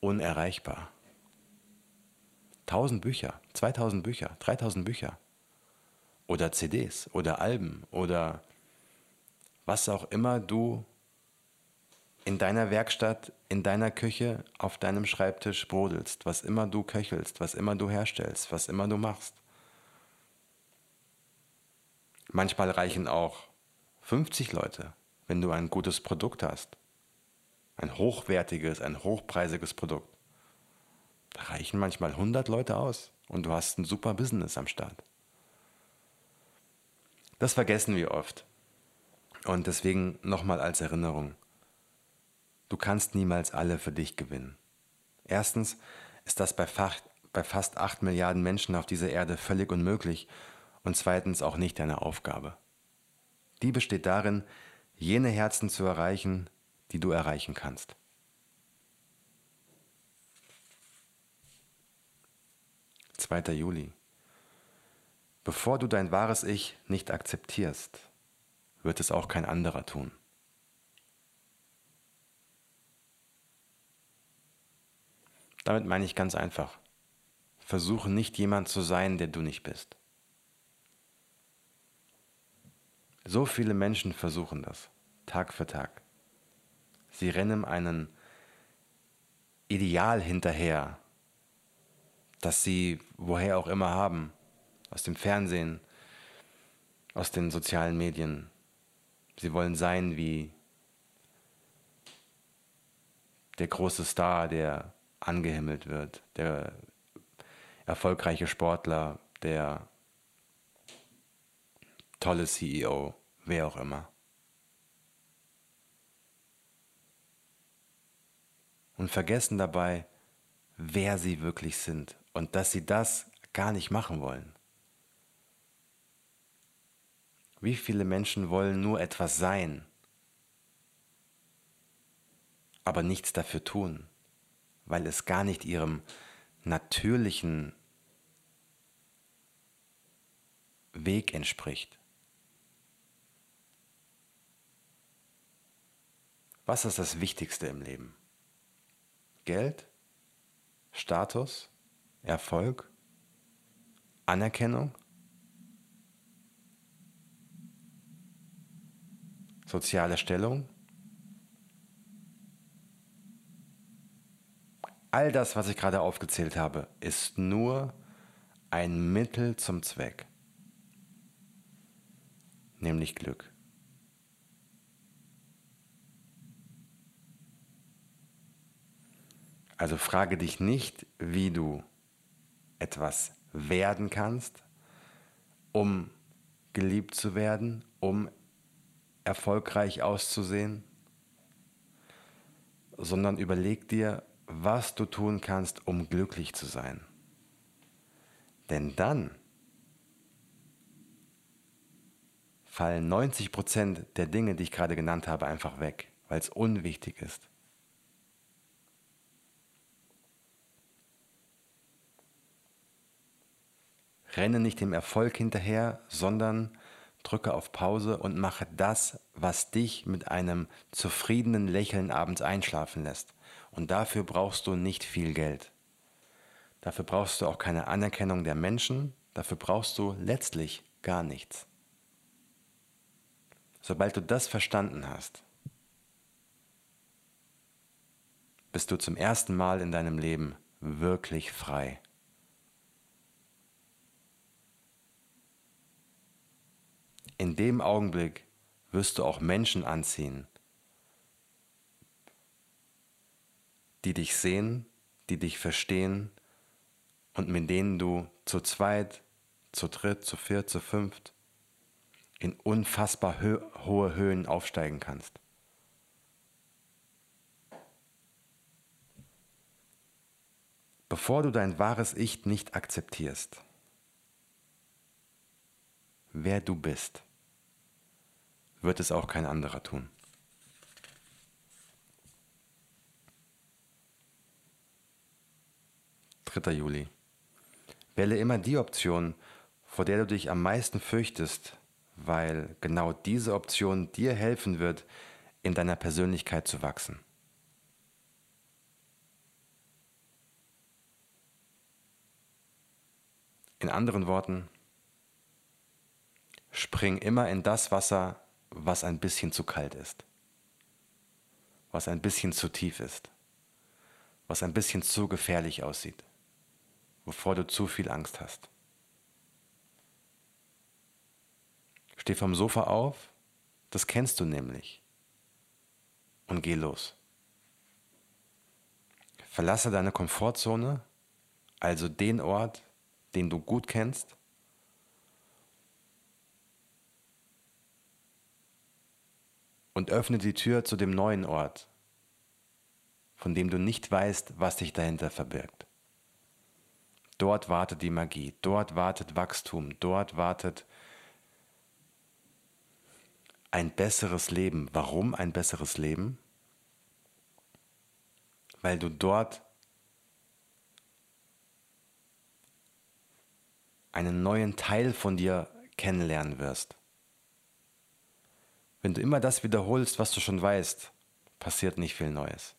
unerreichbar. 0.00 0.90
1000 2.62 3.02
Bücher, 3.02 3.38
2000 3.52 4.02
Bücher, 4.02 4.38
3000 4.38 4.86
Bücher 4.86 5.18
oder 6.28 6.50
CDs 6.50 7.10
oder 7.12 7.42
Alben 7.42 7.82
oder 7.90 8.42
was 9.66 9.90
auch 9.90 10.10
immer 10.10 10.40
du 10.40 10.82
in 12.24 12.38
deiner 12.38 12.70
Werkstatt, 12.70 13.32
in 13.48 13.62
deiner 13.62 13.90
Küche, 13.90 14.44
auf 14.58 14.78
deinem 14.78 15.04
Schreibtisch 15.04 15.68
brodelst, 15.68 16.24
was 16.24 16.42
immer 16.42 16.66
du 16.66 16.82
köchelst, 16.82 17.40
was 17.40 17.54
immer 17.54 17.74
du 17.76 17.90
herstellst, 17.90 18.50
was 18.50 18.68
immer 18.68 18.88
du 18.88 18.96
machst. 18.96 19.34
Manchmal 22.32 22.70
reichen 22.70 23.06
auch 23.06 23.44
50 24.02 24.52
Leute, 24.52 24.92
wenn 25.26 25.40
du 25.40 25.50
ein 25.50 25.70
gutes 25.70 26.00
Produkt 26.00 26.42
hast. 26.42 26.76
Ein 27.76 27.96
hochwertiges, 27.98 28.80
ein 28.80 29.02
hochpreisiges 29.04 29.74
Produkt. 29.74 30.08
Da 31.34 31.42
reichen 31.42 31.78
manchmal 31.78 32.12
100 32.12 32.48
Leute 32.48 32.76
aus 32.76 33.10
und 33.28 33.44
du 33.44 33.52
hast 33.52 33.78
ein 33.78 33.84
super 33.84 34.14
Business 34.14 34.56
am 34.56 34.66
Start. 34.66 35.02
Das 37.38 37.52
vergessen 37.52 37.96
wir 37.96 38.12
oft. 38.12 38.46
Und 39.44 39.66
deswegen 39.66 40.18
nochmal 40.22 40.60
als 40.60 40.80
Erinnerung. 40.80 41.34
Du 42.68 42.76
kannst 42.76 43.14
niemals 43.14 43.52
alle 43.52 43.78
für 43.78 43.92
dich 43.92 44.16
gewinnen. 44.16 44.56
Erstens 45.24 45.76
ist 46.24 46.40
das 46.40 46.56
bei, 46.56 46.66
fast 46.66 47.76
8 47.76 48.02
Milliarden 48.02 48.42
Menschen 48.42 48.74
auf 48.74 48.86
dieser 48.86 49.10
Erde 49.10 49.36
völlig 49.36 49.70
unmöglich 49.70 50.28
und 50.82 50.96
zweitens 50.96 51.42
auch 51.42 51.56
nicht 51.56 51.78
deine 51.78 52.02
Aufgabe. 52.02 52.56
Die 53.62 53.72
besteht 53.72 54.06
darin, 54.06 54.44
jene 54.96 55.28
Herzen 55.28 55.70
zu 55.70 55.84
erreichen, 55.84 56.48
die 56.92 57.00
du 57.00 57.10
erreichen 57.10 57.54
kannst. 57.54 57.96
Zweiter 63.16 63.52
Juli. 63.52 63.92
Bevor 65.44 65.78
du 65.78 65.86
dein 65.86 66.10
wahres 66.10 66.42
Ich 66.42 66.76
nicht 66.88 67.10
akzeptierst, 67.10 67.98
wird 68.82 69.00
es 69.00 69.10
auch 69.10 69.28
kein 69.28 69.44
anderer 69.44 69.86
tun. 69.86 70.12
Damit 75.64 75.86
meine 75.86 76.04
ich 76.04 76.14
ganz 76.14 76.34
einfach. 76.34 76.78
Versuche 77.58 78.10
nicht 78.10 78.38
jemand 78.38 78.68
zu 78.68 78.82
sein, 78.82 79.16
der 79.18 79.28
du 79.28 79.40
nicht 79.40 79.62
bist. 79.62 79.96
So 83.24 83.46
viele 83.46 83.72
Menschen 83.72 84.12
versuchen 84.12 84.62
das, 84.62 84.90
Tag 85.24 85.54
für 85.54 85.66
Tag. 85.66 86.02
Sie 87.10 87.30
rennen 87.30 87.64
einem 87.64 88.08
Ideal 89.68 90.20
hinterher, 90.20 90.98
das 92.42 92.62
sie 92.62 93.00
woher 93.16 93.58
auch 93.58 93.66
immer 93.66 93.88
haben, 93.88 94.30
aus 94.90 95.02
dem 95.02 95.16
Fernsehen, 95.16 95.80
aus 97.14 97.30
den 97.30 97.50
sozialen 97.50 97.96
Medien. 97.96 98.50
Sie 99.40 99.54
wollen 99.54 99.74
sein 99.74 100.16
wie 100.16 100.52
der 103.58 103.68
große 103.68 104.04
Star, 104.04 104.48
der 104.48 104.93
angehimmelt 105.24 105.86
wird, 105.86 106.22
der 106.36 106.72
erfolgreiche 107.86 108.46
Sportler, 108.46 109.18
der 109.42 109.88
tolle 112.20 112.46
CEO, 112.46 113.14
wer 113.44 113.66
auch 113.66 113.76
immer. 113.76 114.08
Und 118.96 119.10
vergessen 119.10 119.58
dabei, 119.58 120.06
wer 120.76 121.18
sie 121.18 121.40
wirklich 121.40 121.76
sind 121.76 122.16
und 122.32 122.54
dass 122.54 122.70
sie 122.72 122.86
das 122.86 123.30
gar 123.52 123.72
nicht 123.72 123.90
machen 123.90 124.20
wollen. 124.20 124.54
Wie 127.60 127.76
viele 127.76 128.04
Menschen 128.04 128.50
wollen 128.50 128.80
nur 128.80 129.00
etwas 129.00 129.36
sein, 129.36 129.84
aber 132.84 133.02
nichts 133.02 133.32
dafür 133.32 133.64
tun? 133.64 134.06
Weil 134.86 135.06
es 135.06 135.24
gar 135.24 135.44
nicht 135.44 135.64
ihrem 135.64 136.02
natürlichen 136.62 137.74
Weg 140.92 141.34
entspricht. 141.34 141.98
Was 146.66 146.84
ist 146.84 146.98
das 146.98 147.20
Wichtigste 147.20 147.66
im 147.66 147.82
Leben? 147.82 148.14
Geld? 149.44 149.86
Status? 150.92 151.68
Erfolg? 152.22 152.90
Anerkennung? 154.24 154.96
Soziale 159.66 160.16
Stellung? 160.16 160.68
All 165.14 165.30
das, 165.30 165.54
was 165.54 165.68
ich 165.68 165.76
gerade 165.76 166.00
aufgezählt 166.00 166.56
habe, 166.56 166.88
ist 166.98 167.38
nur 167.38 167.94
ein 168.70 169.12
Mittel 169.12 169.54
zum 169.54 169.84
Zweck, 169.84 170.26
nämlich 172.80 173.14
Glück. 173.14 173.48
Also 179.76 179.96
frage 179.96 180.36
dich 180.36 180.58
nicht, 180.58 181.06
wie 181.20 181.52
du 181.52 181.84
etwas 182.80 183.36
werden 183.52 184.10
kannst, 184.10 184.64
um 185.70 186.10
geliebt 186.72 187.14
zu 187.14 187.36
werden, 187.36 187.84
um 188.00 188.28
erfolgreich 189.22 190.02
auszusehen, 190.02 190.82
sondern 192.98 193.38
überleg 193.38 193.88
dir, 193.88 194.24
was 194.46 194.94
du 194.94 195.04
tun 195.04 195.40
kannst, 195.40 195.86
um 195.86 196.08
glücklich 196.08 196.54
zu 196.54 196.66
sein. 196.66 197.00
Denn 198.70 198.96
dann 198.96 199.30
fallen 202.64 203.12
90% 203.12 204.04
der 204.16 204.26
Dinge, 204.26 204.54
die 204.54 204.64
ich 204.64 204.72
gerade 204.72 204.96
genannt 204.96 205.28
habe, 205.28 205.46
einfach 205.46 205.80
weg, 205.80 206.10
weil 206.28 206.40
es 206.40 206.48
unwichtig 206.48 207.22
ist. 207.22 207.48
Renne 214.36 214.58
nicht 214.58 214.80
dem 214.80 214.92
Erfolg 214.92 215.36
hinterher, 215.36 216.00
sondern 216.08 216.76
drücke 217.22 217.54
auf 217.54 217.72
Pause 217.72 218.18
und 218.18 218.36
mache 218.36 218.66
das, 218.76 219.20
was 219.34 219.70
dich 219.70 220.06
mit 220.06 220.28
einem 220.28 220.68
zufriedenen 220.90 221.68
Lächeln 221.68 222.10
abends 222.10 222.42
einschlafen 222.42 223.04
lässt. 223.04 223.34
Und 223.74 223.90
dafür 223.90 224.22
brauchst 224.24 224.66
du 224.66 224.76
nicht 224.76 225.04
viel 225.04 225.34
Geld. 225.34 225.72
Dafür 226.80 227.04
brauchst 227.04 227.40
du 227.40 227.46
auch 227.46 227.58
keine 227.58 227.88
Anerkennung 227.88 228.44
der 228.44 228.54
Menschen, 228.54 229.14
dafür 229.32 229.56
brauchst 229.56 229.98
du 229.98 230.14
letztlich 230.20 230.84
gar 231.02 231.22
nichts. 231.22 231.66
Sobald 233.80 234.16
du 234.16 234.22
das 234.22 234.46
verstanden 234.46 235.08
hast, 235.08 235.42
bist 238.72 238.90
du 238.90 238.96
zum 238.96 239.16
ersten 239.16 239.56
Mal 239.56 239.80
in 239.80 239.92
deinem 239.92 240.18
Leben 240.18 240.56
wirklich 240.80 241.52
frei. 241.52 242.00
In 247.38 247.56
dem 247.56 247.80
Augenblick 247.80 248.46
wirst 248.90 249.18
du 249.18 249.24
auch 249.24 249.40
Menschen 249.40 249.84
anziehen, 249.84 250.46
die 254.04 254.14
dich 254.14 254.36
sehen, 254.36 254.86
die 255.30 255.38
dich 255.38 255.58
verstehen 255.58 256.30
und 257.34 257.48
mit 257.48 257.68
denen 257.70 257.98
du 257.98 258.26
zu 258.44 258.60
zweit, 258.60 259.22
zu 259.72 259.88
dritt, 259.88 260.24
zu 260.24 260.36
viert, 260.36 260.70
zu 260.70 260.80
fünft 260.80 261.32
in 262.38 262.52
unfassbar 262.60 263.40
hohe 263.40 264.14
Höhen 264.14 264.46
aufsteigen 264.46 265.00
kannst. 265.00 265.40
Bevor 271.08 271.42
du 271.42 271.50
dein 271.50 271.78
wahres 271.78 272.12
Ich 272.12 272.44
nicht 272.44 272.74
akzeptierst, 272.74 273.62
wer 276.32 276.60
du 276.60 276.74
bist, 276.74 277.22
wird 278.82 279.00
es 279.00 279.12
auch 279.12 279.26
kein 279.26 279.46
anderer 279.46 279.82
tun. 279.82 280.10
Dritter 286.54 286.70
Juli. 286.70 287.08
Wähle 288.14 288.38
immer 288.38 288.58
die 288.58 288.78
Option, 288.78 289.34
vor 289.86 290.04
der 290.04 290.18
du 290.18 290.26
dich 290.26 290.52
am 290.52 290.62
meisten 290.62 291.00
fürchtest, 291.00 291.76
weil 292.14 292.76
genau 292.80 293.12
diese 293.12 293.54
Option 293.54 294.12
dir 294.12 294.34
helfen 294.34 294.78
wird, 294.78 295.04
in 295.64 295.74
deiner 295.74 295.96
Persönlichkeit 295.96 296.68
zu 296.68 296.80
wachsen. 296.80 297.18
In 303.80 303.88
anderen 303.88 304.28
Worten, 304.28 304.68
spring 306.70 307.18
immer 307.18 307.50
in 307.50 307.64
das 307.64 307.90
Wasser, 307.90 308.40
was 308.70 309.02
ein 309.02 309.18
bisschen 309.18 309.50
zu 309.50 309.64
kalt 309.64 309.96
ist, 309.96 310.22
was 311.90 312.06
ein 312.06 312.22
bisschen 312.22 312.52
zu 312.52 312.68
tief 312.68 313.00
ist, 313.00 313.28
was 314.46 314.62
ein 314.62 314.72
bisschen 314.72 315.02
zu 315.02 315.26
gefährlich 315.26 315.82
aussieht, 315.82 316.22
wovor 317.24 317.54
du 317.54 317.66
zu 317.66 317.86
viel 317.86 318.10
Angst 318.10 318.40
hast. 318.40 318.68
Steh 322.16 322.34
vom 322.34 322.54
Sofa 322.54 322.84
auf, 322.84 323.30
das 323.90 324.06
kennst 324.06 324.40
du 324.40 324.44
nämlich, 324.44 325.02
und 326.46 326.62
geh 326.62 326.74
los. 326.74 327.16
Verlasse 329.50 329.90
deine 329.90 330.10
Komfortzone, 330.10 331.00
also 331.80 332.08
den 332.08 332.40
Ort, 332.40 332.82
den 333.34 333.50
du 333.50 333.60
gut 333.60 333.86
kennst, 333.86 334.36
und 339.92 340.10
öffne 340.10 340.38
die 340.38 340.54
Tür 340.54 340.84
zu 340.84 340.96
dem 340.96 341.10
neuen 341.10 341.44
Ort, 341.44 341.88
von 343.36 343.54
dem 343.54 343.70
du 343.70 343.78
nicht 343.78 344.10
weißt, 344.10 344.58
was 344.58 344.78
sich 344.78 344.92
dahinter 344.92 345.30
verbirgt. 345.30 345.86
Dort 347.38 347.68
wartet 347.68 348.02
die 348.02 348.10
Magie, 348.10 348.54
dort 348.62 348.94
wartet 348.94 349.34
Wachstum, 349.34 349.98
dort 349.98 350.36
wartet 350.36 350.86
ein 353.70 353.90
besseres 353.90 354.50
Leben. 354.52 354.88
Warum 354.92 355.34
ein 355.34 355.52
besseres 355.52 355.98
Leben? 355.98 356.38
Weil 358.82 358.98
du 358.98 359.08
dort 359.08 359.62
einen 364.12 364.44
neuen 364.44 364.76
Teil 364.76 365.12
von 365.12 365.36
dir 365.36 365.68
kennenlernen 365.96 366.60
wirst. 366.60 366.96
Wenn 369.02 369.12
du 369.12 369.20
immer 369.20 369.40
das 369.40 369.64
wiederholst, 369.64 370.20
was 370.20 370.30
du 370.30 370.40
schon 370.40 370.62
weißt, 370.62 371.12
passiert 371.58 371.98
nicht 371.98 372.14
viel 372.14 372.30
Neues. 372.30 372.76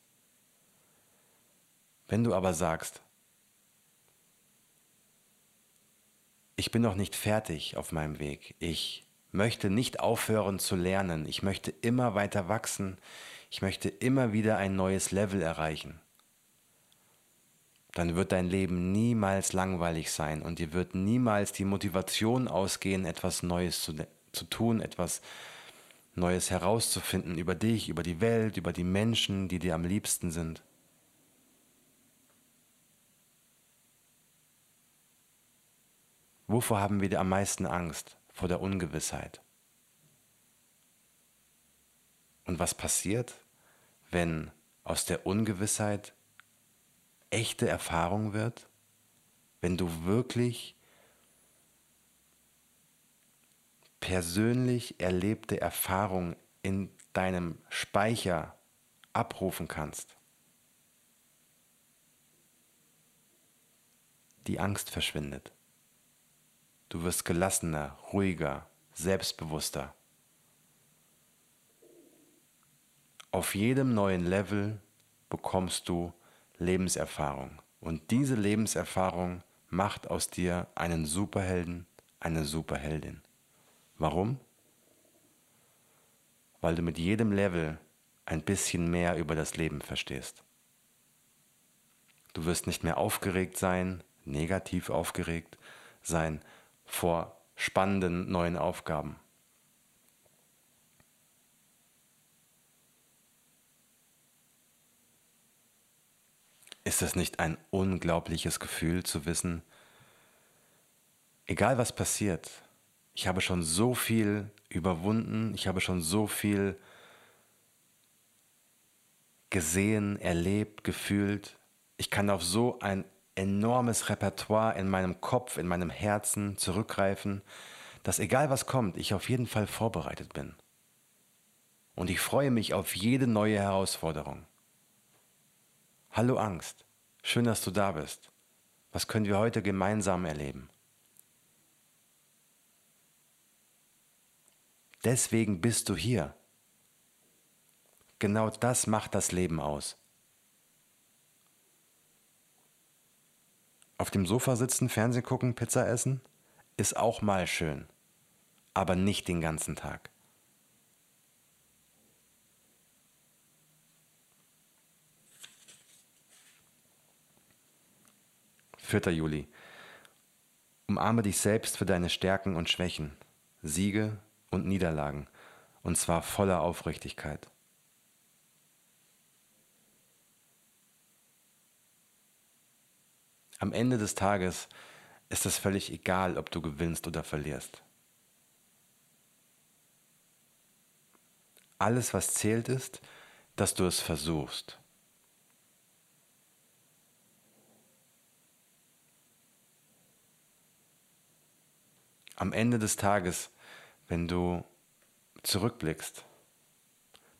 Wenn 2.07 2.23
du 2.23 2.33
aber 2.33 2.53
sagst, 2.53 3.01
ich 6.55 6.71
bin 6.71 6.81
noch 6.81 6.95
nicht 6.95 7.15
fertig 7.15 7.77
auf 7.77 7.91
meinem 7.91 8.19
Weg, 8.19 8.55
ich 8.59 9.05
möchte 9.35 9.69
nicht 9.69 9.99
aufhören 9.99 10.59
zu 10.59 10.75
lernen. 10.75 11.27
Ich 11.27 11.43
möchte 11.43 11.71
immer 11.81 12.15
weiter 12.15 12.47
wachsen. 12.47 12.97
Ich 13.51 13.61
möchte 13.61 13.89
immer 13.89 14.33
wieder 14.33 14.57
ein 14.57 14.75
neues 14.75 15.11
Level 15.11 15.41
erreichen. 15.41 15.99
Dann 17.93 18.15
wird 18.15 18.31
dein 18.31 18.49
Leben 18.49 18.91
niemals 18.91 19.53
langweilig 19.53 20.11
sein 20.11 20.41
und 20.41 20.59
dir 20.59 20.73
wird 20.73 20.95
niemals 20.95 21.53
die 21.53 21.63
Motivation 21.63 22.47
ausgehen, 22.47 23.05
etwas 23.05 23.43
Neues 23.43 23.83
zu, 23.83 23.95
zu 24.33 24.45
tun, 24.45 24.81
etwas 24.81 25.21
Neues 26.13 26.49
herauszufinden 26.49 27.37
über 27.37 27.55
dich, 27.55 27.87
über 27.87 28.03
die 28.03 28.19
Welt, 28.19 28.57
über 28.57 28.73
die 28.73 28.83
Menschen, 28.83 29.47
die 29.47 29.59
dir 29.59 29.75
am 29.75 29.85
liebsten 29.85 30.31
sind. 30.31 30.61
Wovor 36.47 36.79
haben 36.79 37.01
wir 37.01 37.19
am 37.19 37.29
meisten 37.29 37.65
Angst? 37.65 38.17
vor 38.36 38.49
der 38.49 38.60
Ungewissheit. 38.60 39.41
Und 42.43 42.60
was 42.60 42.75
passiert, 42.75 43.39
wenn 44.12 44.51
aus 44.84 45.05
der 45.05 45.25
Ungewissheit 45.25 46.13
echte 47.29 47.67
Erfahrung 47.67 48.34
wird? 48.34 48.67
Wenn 49.62 49.77
du 49.77 50.03
wirklich 50.03 50.75
persönlich 54.01 54.99
erlebte 54.99 55.62
Erfahrung 55.62 56.36
in 56.62 56.91
deinem 57.13 57.58
Speicher 57.69 58.53
abrufen 59.13 59.69
kannst? 59.69 60.17
Die 64.45 64.60
Angst 64.60 64.89
verschwindet. 64.89 65.54
Du 66.95 67.03
wirst 67.03 67.25
gelassener, 67.25 67.97
ruhiger, 68.13 68.69
selbstbewusster. 68.93 69.93
Auf 73.31 73.53
jedem 73.53 73.93
neuen 73.93 74.25
Level 74.25 74.79
bekommst 75.27 75.89
du 75.89 76.13
Lebenserfahrung. 76.58 77.62
Und 77.81 78.12
diese 78.12 78.36
Lebenserfahrung 78.36 79.43
macht 79.69 80.10
aus 80.10 80.29
dir 80.29 80.67
einen 80.73 81.05
Superhelden, 81.05 81.86
eine 82.21 82.45
Superheldin. 82.45 83.21
Warum? 83.97 84.39
Weil 86.62 86.75
du 86.75 86.81
mit 86.81 86.97
jedem 86.97 87.34
Level 87.34 87.77
ein 88.25 88.41
bisschen 88.41 88.89
mehr 88.89 89.17
über 89.17 89.36
das 89.36 89.58
Leben 89.58 89.81
verstehst. 89.81 90.45
Du 92.31 92.45
wirst 92.45 92.67
nicht 92.67 92.86
mehr 92.86 92.97
aufgeregt 92.97 93.58
sein, 93.58 94.01
negativ 94.23 94.89
aufgeregt 94.89 95.58
sein, 96.01 96.41
vor 96.86 97.41
spannenden 97.56 98.32
neuen 98.32 98.58
Aufgaben. 98.58 99.17
Ist 106.84 107.02
es 107.02 107.15
nicht 107.15 107.39
ein 107.39 107.58
unglaubliches 107.71 108.60
Gefühl 108.60 109.04
zu 109.04 109.26
wissen, 109.26 109.63
egal 111.48 111.78
was 111.78 111.95
passiert, 111.95 112.52
ich 113.15 113.28
habe 113.28 113.41
schon 113.41 113.63
so 113.63 113.95
viel 113.95 114.52
überwunden, 114.69 115.54
ich 115.56 115.67
habe 115.67 115.82
schon 115.82 116.02
so 116.02 116.28
viel 116.28 116.78
gesehen, 119.50 120.19
erlebt, 120.19 120.84
gefühlt, 120.84 121.58
ich 121.98 122.12
kann 122.12 122.30
auf 122.30 122.43
so 122.43 122.80
ein 122.80 123.06
enormes 123.36 124.10
Repertoire 124.10 124.78
in 124.78 124.89
meinem 124.89 125.21
Kopf, 125.21 125.58
in 125.58 125.67
meinem 125.67 125.89
Herzen 125.89 126.58
zurückgreifen, 126.58 127.41
dass 128.04 128.19
egal 128.19 128.50
was 128.50 128.65
kommt, 128.65 128.98
ich 128.98 129.13
auf 129.13 129.30
jeden 129.30 129.48
Fall 129.48 129.67
vorbereitet 129.67 130.34
bin. 130.34 130.56
Und 131.95 132.10
ich 132.10 132.19
freue 132.19 132.52
mich 132.52 132.74
auf 132.74 132.95
jede 132.95 133.28
neue 133.28 133.60
Herausforderung. 133.60 134.45
Hallo 136.12 136.38
Angst, 136.38 136.86
schön, 137.24 137.45
dass 137.45 137.63
du 137.63 137.71
da 137.71 137.93
bist. 137.93 138.32
Was 138.91 139.08
können 139.08 139.26
wir 139.26 139.38
heute 139.38 139.62
gemeinsam 139.62 140.26
erleben? 140.26 140.69
Deswegen 145.04 145.62
bist 145.62 145.89
du 145.89 145.95
hier. 145.95 146.34
Genau 148.19 148.50
das 148.50 148.88
macht 148.88 149.13
das 149.13 149.32
Leben 149.32 149.60
aus. 149.60 149.98
Auf 153.97 154.12
dem 154.12 154.25
Sofa 154.25 154.55
sitzen, 154.55 154.89
Fernsehen 154.89 155.23
gucken, 155.23 155.55
Pizza 155.55 155.88
essen, 155.88 156.21
ist 156.77 156.97
auch 156.97 157.21
mal 157.21 157.47
schön, 157.47 157.86
aber 158.73 158.95
nicht 158.95 159.27
den 159.27 159.39
ganzen 159.39 159.75
Tag. 159.75 160.10
Vierter 168.77 169.12
Juli. 169.12 169.47
Umarme 170.88 171.23
dich 171.23 171.39
selbst 171.39 171.77
für 171.77 171.86
deine 171.86 172.10
Stärken 172.10 172.55
und 172.55 172.69
Schwächen, 172.69 173.17
Siege 173.63 174.17
und 174.51 174.67
Niederlagen, 174.67 175.27
und 175.81 175.97
zwar 175.97 176.21
voller 176.21 176.62
Aufrichtigkeit. 176.62 177.49
Am 183.59 183.71
Ende 183.73 183.97
des 183.97 184.15
Tages 184.15 184.67
ist 185.29 185.45
es 185.45 185.57
völlig 185.57 185.91
egal, 185.91 186.37
ob 186.37 186.51
du 186.51 186.61
gewinnst 186.61 187.07
oder 187.07 187.23
verlierst. 187.23 187.83
Alles, 191.77 192.13
was 192.13 192.33
zählt, 192.33 192.69
ist, 192.69 193.01
dass 193.55 193.73
du 193.73 193.85
es 193.85 193.99
versuchst. 193.99 194.79
Am 202.35 202.51
Ende 202.51 202.79
des 202.79 202.97
Tages, 202.97 203.49
wenn 204.07 204.27
du 204.27 204.63
zurückblickst, 205.43 206.25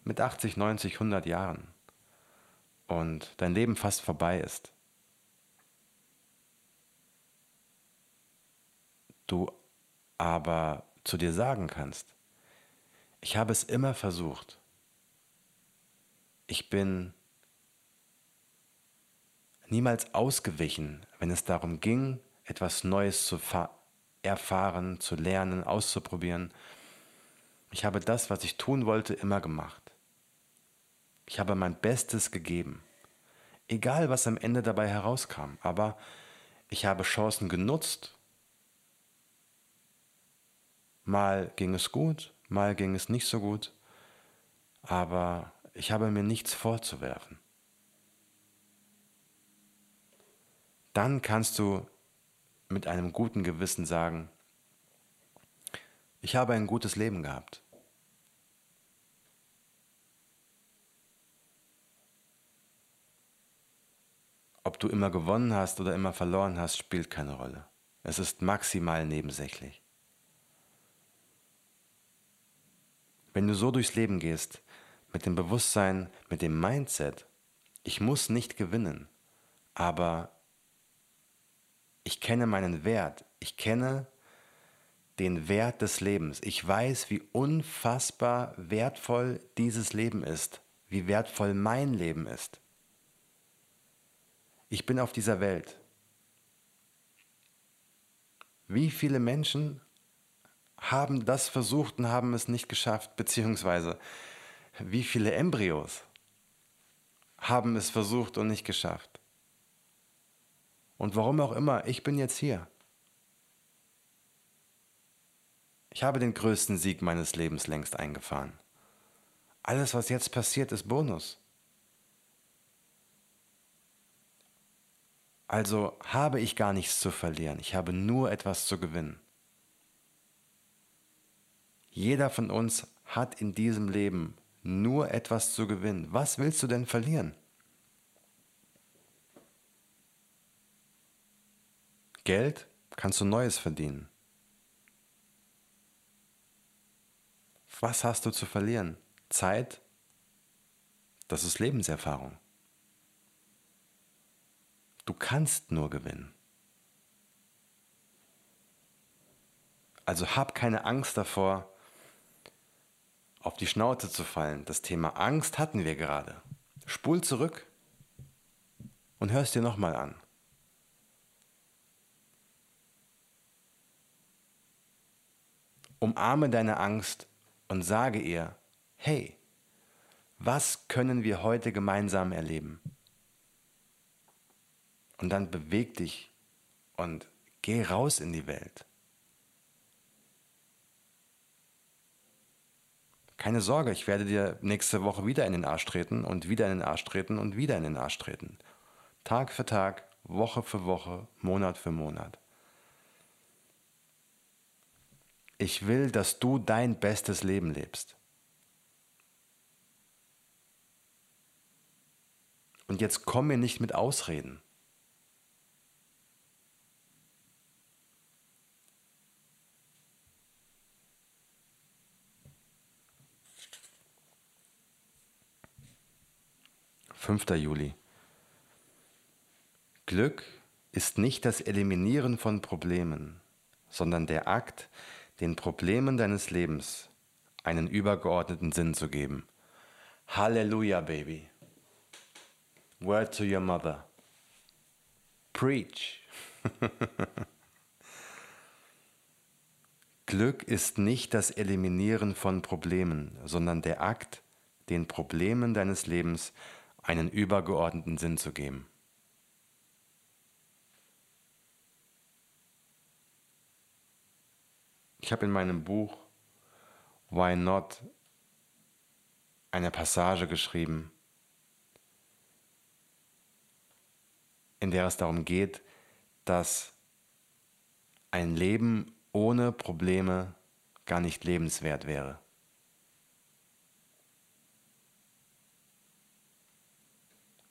mit 0.06 0.22
80, 0.22 0.56
90, 0.56 0.94
100 0.94 1.26
Jahren 1.26 1.68
und 2.88 3.34
dein 3.38 3.54
Leben 3.54 3.76
fast 3.76 4.02
vorbei 4.02 4.40
ist, 4.40 4.72
du 9.28 9.52
aber 10.18 10.84
zu 11.04 11.18
dir 11.18 11.34
sagen 11.34 11.68
kannst, 11.68 12.08
ich 13.22 13.38
habe 13.38 13.52
es 13.52 13.64
immer 13.64 13.94
versucht. 13.94 14.60
Ich 16.48 16.70
bin 16.70 17.14
niemals 19.68 20.14
ausgewichen, 20.14 21.06
wenn 21.20 21.32
es 21.32 21.44
darum 21.44 21.80
ging, 21.80 22.20
etwas 22.44 22.84
Neues 22.84 23.26
zu 23.26 23.40
erfahren, 24.22 25.00
zu 25.00 25.16
lernen, 25.16 25.64
auszuprobieren. 25.64 26.54
Ich 27.72 27.84
habe 27.84 28.00
das, 28.00 28.30
was 28.30 28.44
ich 28.44 28.58
tun 28.58 28.86
wollte, 28.86 29.14
immer 29.14 29.42
gemacht. 29.42 29.82
Ich 31.26 31.40
habe 31.40 31.56
mein 31.56 31.76
Bestes 31.76 32.32
gegeben. 32.32 32.84
Egal, 33.68 34.10
was 34.10 34.28
am 34.28 34.38
Ende 34.38 34.62
dabei 34.62 34.88
herauskam, 34.88 35.58
aber 35.62 35.98
ich 36.70 36.86
habe 36.86 37.04
Chancen 37.04 37.50
genutzt 37.50 38.15
Mal 41.06 41.52
ging 41.56 41.76
es 41.76 41.92
gut, 41.92 42.34
mal 42.50 42.76
ging 42.76 42.96
es 42.96 43.10
nicht 43.10 43.28
so 43.28 43.40
gut, 43.40 43.72
aber 44.82 45.52
ich 45.74 45.92
habe 45.92 46.10
mir 46.10 46.24
nichts 46.24 46.54
vorzuwerfen. 46.54 47.40
Dann 50.94 51.22
kannst 51.22 51.60
du 51.60 51.86
mit 52.70 52.88
einem 52.88 53.14
guten 53.14 53.44
Gewissen 53.44 53.86
sagen, 53.86 54.30
ich 56.22 56.36
habe 56.36 56.54
ein 56.54 56.66
gutes 56.66 56.96
Leben 56.96 57.22
gehabt. 57.22 57.62
Ob 64.64 64.80
du 64.80 64.88
immer 64.88 65.12
gewonnen 65.12 65.54
hast 65.54 65.80
oder 65.80 65.94
immer 65.94 66.14
verloren 66.14 66.58
hast, 66.58 66.78
spielt 66.78 67.12
keine 67.12 67.36
Rolle. 67.36 67.68
Es 68.02 68.18
ist 68.18 68.42
maximal 68.42 69.06
nebensächlich. 69.06 69.85
Wenn 73.36 73.50
du 73.50 73.54
so 73.54 73.70
durchs 73.70 73.96
Leben 73.96 74.20
gehst, 74.20 74.62
mit 75.12 75.26
dem 75.26 75.36
Bewusstsein, 75.36 76.10
mit 76.30 76.42
dem 76.42 76.58
Mindset, 76.58 77.28
ich 77.84 78.00
muss 78.00 78.30
nicht 78.30 78.56
gewinnen, 78.56 79.10
aber 79.74 80.32
ich 82.06 82.22
kenne 82.22 82.48
meinen 82.48 82.86
Wert, 82.86 83.26
ich 83.42 83.58
kenne 83.58 84.08
den 85.20 85.50
Wert 85.50 85.82
des 85.82 86.00
Lebens. 86.00 86.40
Ich 86.44 86.66
weiß, 86.66 87.10
wie 87.10 87.24
unfassbar 87.34 88.54
wertvoll 88.56 89.42
dieses 89.58 89.92
Leben 89.92 90.24
ist, 90.24 90.62
wie 90.88 91.08
wertvoll 91.08 91.54
mein 91.54 91.94
Leben 91.94 92.28
ist. 92.28 92.62
Ich 94.70 94.86
bin 94.86 94.98
auf 94.98 95.12
dieser 95.12 95.42
Welt. 95.42 95.78
Wie 98.70 98.90
viele 98.90 99.20
Menschen 99.20 99.82
haben 100.92 101.26
das 101.26 101.48
versucht 101.50 102.00
und 102.00 102.10
haben 102.10 102.34
es 102.34 102.48
nicht 102.48 102.70
geschafft, 102.70 103.16
beziehungsweise 103.16 104.00
wie 104.80 105.04
viele 105.04 105.32
Embryos 105.34 106.04
haben 107.38 107.76
es 107.76 107.90
versucht 107.90 108.38
und 108.38 108.48
nicht 108.48 108.66
geschafft. 108.66 109.20
Und 110.98 111.16
warum 111.16 111.40
auch 111.40 111.52
immer, 111.52 111.86
ich 111.88 112.04
bin 112.04 112.18
jetzt 112.18 112.38
hier. 112.38 112.68
Ich 115.92 116.04
habe 116.04 116.20
den 116.20 116.34
größten 116.34 116.78
Sieg 116.78 117.02
meines 117.02 117.36
Lebens 117.36 117.68
längst 117.68 117.98
eingefahren. 117.98 118.54
Alles, 119.64 119.94
was 119.94 120.10
jetzt 120.10 120.32
passiert, 120.32 120.72
ist 120.72 120.88
Bonus. 120.88 121.40
Also 125.48 125.98
habe 126.04 126.40
ich 126.42 126.56
gar 126.56 126.74
nichts 126.74 127.00
zu 127.00 127.12
verlieren, 127.12 127.60
ich 127.60 127.76
habe 127.76 127.94
nur 127.94 128.32
etwas 128.32 128.66
zu 128.66 128.80
gewinnen. 128.80 129.20
Jeder 131.96 132.30
von 132.30 132.52
uns 132.52 132.88
hat 133.06 133.40
in 133.40 133.56
diesem 133.56 133.88
Leben 133.88 134.36
nur 134.64 135.12
etwas 135.12 135.56
zu 135.56 135.66
gewinnen. 135.66 136.12
Was 136.12 136.38
willst 136.38 136.62
du 136.62 136.68
denn 136.68 136.86
verlieren? 136.86 137.34
Geld 142.26 142.68
kannst 142.98 143.22
du 143.22 143.26
Neues 143.26 143.58
verdienen. 143.58 144.10
Was 147.80 148.04
hast 148.04 148.26
du 148.26 148.32
zu 148.32 148.46
verlieren? 148.46 148.98
Zeit? 149.30 149.80
Das 151.30 151.46
ist 151.46 151.60
Lebenserfahrung. 151.60 152.38
Du 155.06 155.14
kannst 155.14 155.72
nur 155.72 155.90
gewinnen. 155.90 156.34
Also 160.04 160.36
hab 160.36 160.54
keine 160.56 160.84
Angst 160.84 161.16
davor, 161.16 161.72
auf 163.46 163.56
die 163.56 163.68
Schnauze 163.68 164.10
zu 164.10 164.24
fallen. 164.24 164.66
Das 164.66 164.82
Thema 164.82 165.10
Angst 165.10 165.60
hatten 165.60 165.86
wir 165.86 165.96
gerade. 165.96 166.42
Spul 166.86 167.22
zurück 167.22 167.66
und 169.20 169.32
hör 169.32 169.42
es 169.42 169.52
dir 169.52 169.62
nochmal 169.62 169.96
an. 169.96 170.16
Umarme 176.00 176.50
deine 176.50 176.78
Angst 176.78 177.28
und 177.68 177.84
sage 177.84 178.20
ihr, 178.20 178.56
hey, 178.98 179.38
was 180.40 180.88
können 180.88 181.24
wir 181.24 181.44
heute 181.44 181.72
gemeinsam 181.72 182.32
erleben? 182.32 182.82
Und 185.18 185.30
dann 185.30 185.50
beweg 185.50 185.96
dich 185.96 186.32
und 186.98 187.28
geh 187.62 187.84
raus 187.84 188.20
in 188.20 188.34
die 188.34 188.48
Welt. 188.48 188.86
Keine 193.38 193.62
Sorge, 193.62 193.92
ich 193.92 194.08
werde 194.08 194.26
dir 194.26 194.58
nächste 194.62 195.04
Woche 195.04 195.26
wieder 195.26 195.46
in 195.46 195.54
den 195.54 195.66
Arsch 195.66 195.86
treten 195.86 196.24
und 196.24 196.48
wieder 196.48 196.72
in 196.72 196.80
den 196.80 196.88
Arsch 196.88 197.04
treten 197.04 197.38
und 197.38 197.56
wieder 197.56 197.78
in 197.78 197.84
den 197.84 197.98
Arsch 197.98 198.18
treten. 198.18 198.58
Tag 199.24 199.52
für 199.52 199.66
Tag, 199.66 200.04
Woche 200.24 200.64
für 200.64 200.86
Woche, 200.86 201.28
Monat 201.42 201.78
für 201.78 201.92
Monat. 201.92 202.38
Ich 205.58 205.88
will, 205.88 206.12
dass 206.12 206.40
du 206.40 206.60
dein 206.60 207.00
bestes 207.00 207.44
Leben 207.44 207.72
lebst. 207.72 208.16
Und 212.88 213.02
jetzt 213.02 213.26
komm 213.26 213.48
mir 213.48 213.58
nicht 213.58 213.80
mit 213.80 213.96
Ausreden. 213.96 214.62
5. 227.26 227.50
Juli. 227.56 227.96
Glück 230.06 230.44
ist 230.92 231.18
nicht 231.18 231.44
das 231.44 231.60
Eliminieren 231.60 232.38
von 232.38 232.62
Problemen, 232.62 233.42
sondern 233.90 234.28
der 234.28 234.48
Akt, 234.48 234.90
den 235.40 235.56
Problemen 235.56 236.18
deines 236.18 236.52
Lebens 236.52 237.10
einen 237.64 237.88
übergeordneten 237.88 238.72
Sinn 238.72 238.94
zu 238.94 239.10
geben. 239.10 239.48
Halleluja, 240.28 241.02
Baby. 241.02 241.50
Word 243.00 243.36
to 243.36 243.44
your 243.44 243.60
mother. 243.60 244.08
Preach. 245.52 246.22
Glück 250.28 250.62
ist 250.62 251.00
nicht 251.00 251.34
das 251.34 251.50
Eliminieren 251.50 252.36
von 252.36 252.62
Problemen, 252.62 253.36
sondern 253.46 253.82
der 253.82 254.04
Akt, 254.04 254.44
den 254.90 255.08
Problemen 255.08 255.74
deines 255.74 256.06
Lebens 256.06 256.54
einen 256.54 256.75
übergeordneten 257.30 258.18
Sinn 258.18 258.38
zu 258.38 258.52
geben. 258.52 258.88
Ich 265.20 265.32
habe 265.32 265.46
in 265.46 265.52
meinem 265.52 265.84
Buch 265.84 266.18
Why 267.30 267.56
Not 267.56 268.04
eine 269.72 269.92
Passage 269.92 270.48
geschrieben, 270.48 271.12
in 274.80 274.92
der 274.92 275.08
es 275.08 275.18
darum 275.18 275.44
geht, 275.44 275.82
dass 276.46 276.94
ein 278.32 278.56
Leben 278.56 279.16
ohne 279.32 279.72
Probleme 279.72 280.54
gar 281.06 281.20
nicht 281.20 281.44
lebenswert 281.44 282.06
wäre. 282.06 282.40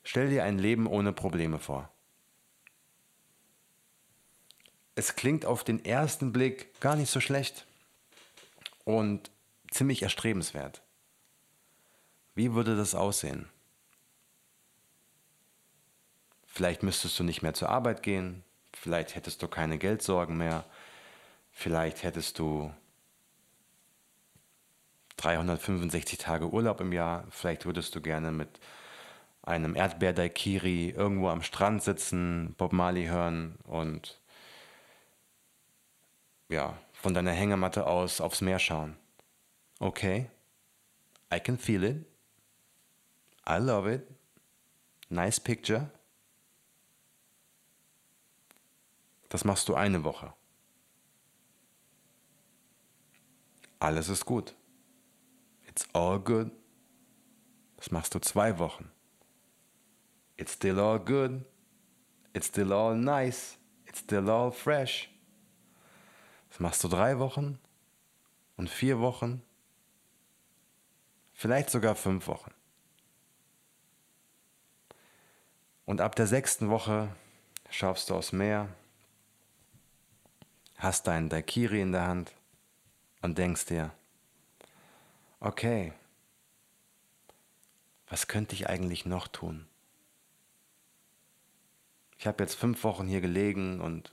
Stell 0.04 0.28
dir 0.28 0.44
ein 0.44 0.58
Leben 0.58 0.86
ohne 0.86 1.12
Probleme 1.12 1.58
vor. 1.58 1.90
Es 4.94 5.16
klingt 5.16 5.44
auf 5.44 5.64
den 5.64 5.84
ersten 5.84 6.32
Blick 6.32 6.78
gar 6.80 6.94
nicht 6.94 7.10
so 7.10 7.20
schlecht 7.20 7.66
und 8.84 9.30
ziemlich 9.70 10.02
erstrebenswert. 10.02 10.82
Wie 12.34 12.52
würde 12.52 12.76
das 12.76 12.94
aussehen? 12.94 13.48
Vielleicht 16.46 16.84
müsstest 16.84 17.18
du 17.18 17.24
nicht 17.24 17.42
mehr 17.42 17.54
zur 17.54 17.70
Arbeit 17.70 18.04
gehen, 18.04 18.44
vielleicht 18.72 19.16
hättest 19.16 19.42
du 19.42 19.48
keine 19.48 19.78
Geldsorgen 19.78 20.36
mehr, 20.36 20.64
vielleicht 21.50 22.04
hättest 22.04 22.38
du 22.38 22.72
365 25.16 26.18
Tage 26.18 26.48
Urlaub 26.52 26.80
im 26.80 26.92
Jahr, 26.92 27.24
vielleicht 27.30 27.66
würdest 27.66 27.94
du 27.96 28.00
gerne 28.00 28.30
mit 28.30 28.60
einem 29.44 29.76
Erdbeer-Daikiri 29.76 30.90
irgendwo 30.90 31.28
am 31.28 31.42
Strand 31.42 31.82
sitzen, 31.82 32.54
Bob 32.56 32.72
Marley 32.72 33.06
hören 33.06 33.56
und 33.64 34.20
ja, 36.48 36.78
von 36.92 37.14
deiner 37.14 37.32
Hängematte 37.32 37.86
aus 37.86 38.20
aufs 38.20 38.40
Meer 38.40 38.58
schauen. 38.58 38.96
Okay, 39.80 40.30
I 41.32 41.40
can 41.40 41.58
feel 41.58 41.84
it. 41.84 42.06
I 43.46 43.58
love 43.58 43.92
it. 43.92 44.06
Nice 45.10 45.38
picture. 45.38 45.90
Das 49.28 49.44
machst 49.44 49.68
du 49.68 49.74
eine 49.74 50.04
Woche. 50.04 50.32
Alles 53.80 54.08
ist 54.08 54.24
gut. 54.24 54.54
It's 55.66 55.86
all 55.92 56.20
good. 56.20 56.50
Das 57.76 57.90
machst 57.90 58.14
du 58.14 58.20
zwei 58.20 58.58
Wochen. 58.58 58.90
It's 60.36 60.52
still 60.52 60.80
all 60.80 60.98
good. 60.98 61.44
It's 62.32 62.48
still 62.48 62.72
all 62.72 62.94
nice. 62.94 63.56
It's 63.86 64.00
still 64.00 64.28
all 64.28 64.50
fresh. 64.50 65.08
Das 66.50 66.60
machst 66.60 66.84
du 66.84 66.88
drei 66.88 67.18
Wochen 67.18 67.58
und 68.56 68.70
vier 68.70 69.00
Wochen, 69.00 69.42
vielleicht 71.32 71.70
sogar 71.70 71.96
fünf 71.96 72.28
Wochen. 72.28 72.52
Und 75.84 76.00
ab 76.00 76.14
der 76.14 76.26
sechsten 76.26 76.70
Woche 76.70 77.08
schaust 77.70 78.08
du 78.08 78.14
aufs 78.14 78.32
Meer, 78.32 78.68
hast 80.76 81.06
deinen 81.06 81.28
Daikiri 81.28 81.80
in 81.80 81.92
der 81.92 82.06
Hand 82.06 82.32
und 83.20 83.36
denkst 83.36 83.66
dir, 83.66 83.92
okay, 85.40 85.92
was 88.08 88.28
könnte 88.28 88.54
ich 88.54 88.68
eigentlich 88.68 89.06
noch 89.06 89.28
tun? 89.28 89.66
Ich 92.18 92.26
habe 92.26 92.42
jetzt 92.42 92.54
fünf 92.54 92.84
Wochen 92.84 93.06
hier 93.06 93.20
gelegen 93.20 93.80
und 93.80 94.12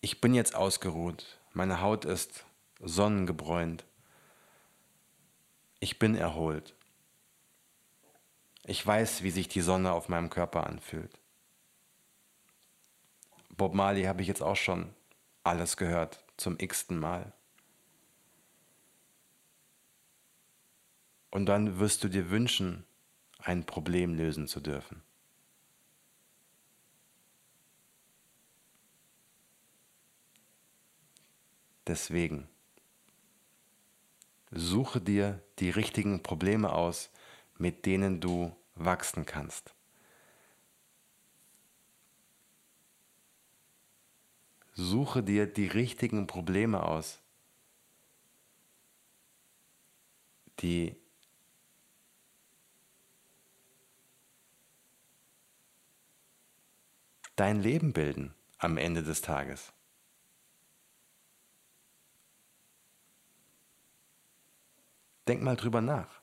ich 0.00 0.20
bin 0.20 0.34
jetzt 0.34 0.54
ausgeruht. 0.54 1.38
Meine 1.52 1.80
Haut 1.80 2.04
ist 2.04 2.44
sonnengebräunt. 2.80 3.84
Ich 5.80 5.98
bin 5.98 6.14
erholt. 6.14 6.74
Ich 8.64 8.84
weiß, 8.84 9.22
wie 9.22 9.30
sich 9.30 9.48
die 9.48 9.60
Sonne 9.60 9.92
auf 9.92 10.08
meinem 10.08 10.30
Körper 10.30 10.66
anfühlt. 10.66 11.18
Bob 13.56 13.74
Marley 13.74 14.04
habe 14.04 14.22
ich 14.22 14.28
jetzt 14.28 14.42
auch 14.42 14.56
schon 14.56 14.94
alles 15.44 15.76
gehört 15.76 16.24
zum 16.36 16.58
x-ten 16.58 16.98
Mal. 16.98 17.32
Und 21.30 21.46
dann 21.46 21.78
wirst 21.78 22.04
du 22.04 22.08
dir 22.08 22.30
wünschen, 22.30 22.84
ein 23.38 23.64
Problem 23.64 24.14
lösen 24.14 24.46
zu 24.46 24.60
dürfen. 24.60 25.02
Deswegen 31.86 32.48
suche 34.52 35.00
dir 35.00 35.42
die 35.58 35.70
richtigen 35.70 36.22
Probleme 36.22 36.72
aus, 36.72 37.10
mit 37.58 37.86
denen 37.86 38.20
du 38.20 38.54
wachsen 38.74 39.26
kannst. 39.26 39.74
Suche 44.74 45.22
dir 45.22 45.46
die 45.46 45.66
richtigen 45.66 46.26
Probleme 46.26 46.82
aus, 46.82 47.20
die 50.60 50.96
dein 57.36 57.60
Leben 57.60 57.92
bilden 57.92 58.34
am 58.58 58.78
Ende 58.78 59.02
des 59.02 59.20
Tages. 59.20 59.72
Denk 65.28 65.42
mal 65.42 65.56
drüber 65.56 65.80
nach. 65.80 66.20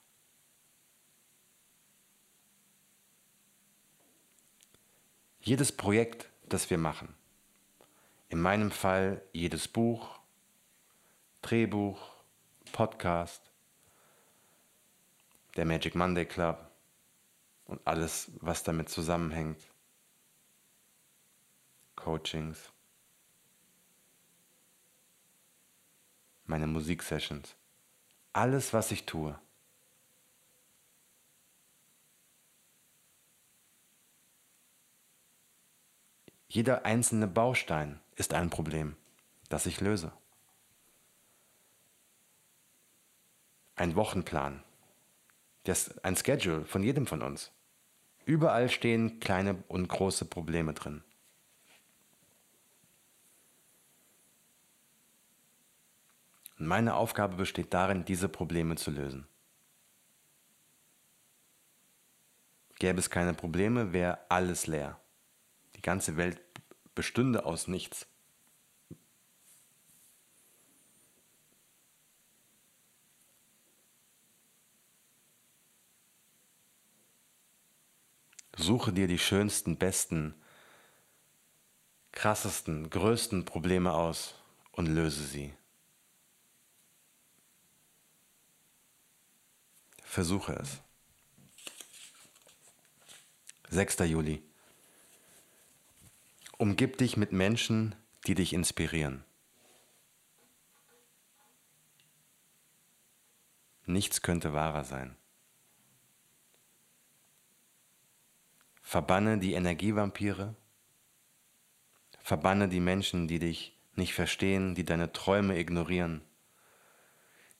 Jedes 5.39 5.75
Projekt, 5.75 6.29
das 6.47 6.69
wir 6.69 6.77
machen, 6.77 7.15
in 8.27 8.41
meinem 8.41 8.71
Fall 8.71 9.23
jedes 9.31 9.67
Buch, 9.67 10.19
Drehbuch, 11.41 11.99
Podcast, 12.73 13.49
der 15.55 15.65
Magic 15.65 15.95
Monday 15.95 16.25
Club 16.25 16.69
und 17.65 17.79
alles, 17.88 18.31
was 18.41 18.63
damit 18.63 18.89
zusammenhängt, 18.89 19.62
Coachings, 21.95 22.71
meine 26.45 26.67
Musiksessions 26.67 27.55
alles, 28.33 28.73
was 28.73 28.91
ich 28.91 29.05
tue. 29.05 29.39
Jeder 36.47 36.83
einzelne 36.83 37.27
Baustein 37.27 37.99
ist 38.15 38.33
ein 38.33 38.49
Problem, 38.49 38.95
das 39.49 39.67
ich 39.67 39.81
löse. 39.81 40.11
Ein 43.75 43.95
Wochenplan, 43.95 44.63
das 45.63 45.99
ein 45.99 46.15
Schedule 46.15 46.65
von 46.65 46.81
jedem 46.81 47.05
von 47.05 47.21
uns. 47.21 47.51
Überall 48.25 48.69
stehen 48.69 49.19
kleine 49.19 49.63
und 49.67 49.87
große 49.87 50.25
Probleme 50.25 50.73
drin. 50.73 51.03
Und 56.60 56.67
meine 56.67 56.95
Aufgabe 56.95 57.38
besteht 57.38 57.74
darin, 57.74 58.04
diese 58.04 58.28
Probleme 58.28 58.76
zu 58.76 58.91
lösen. 58.91 59.26
Gäbe 62.78 63.00
es 63.00 63.10
keine 63.10 63.34
Probleme, 63.34 63.93
wäre 63.93 64.19
alles 64.30 64.67
leer. 64.67 65.00
Die 65.76 65.82
ganze 65.82 66.17
Welt 66.17 66.41
bestünde 66.95 67.45
aus 67.45 67.67
nichts. 67.67 68.08
Suche 78.58 78.91
dir 78.91 79.08
die 79.08 79.17
schönsten, 79.17 79.78
besten, 79.78 80.34
krassesten, 82.12 82.89
größten 82.89 83.45
Probleme 83.45 83.93
aus 83.93 84.36
und 84.74 84.88
löse 84.88 85.24
sie. 85.24 85.54
Versuche 90.10 90.54
es. 90.54 90.82
6. 93.69 94.00
Juli. 94.00 94.41
Umgib 96.58 96.98
dich 96.98 97.15
mit 97.15 97.32
Menschen, 97.32 97.95
die 98.26 98.34
dich 98.34 98.54
inspirieren. 98.54 99.24
Nichts 103.86 104.24
könnte 104.24 104.54
wahrer 104.54 104.84
sein. 104.84 105.15
Verbanne 108.82 109.38
die 109.38 109.54
Energievampire. 109.54 110.56
Verbanne 112.24 112.67
die 112.67 112.80
Menschen, 112.80 113.28
die 113.28 113.39
dich 113.39 113.78
nicht 113.95 114.15
verstehen, 114.15 114.74
die 114.74 114.86
deine 114.86 115.13
Träume 115.13 115.60
ignorieren, 115.60 116.22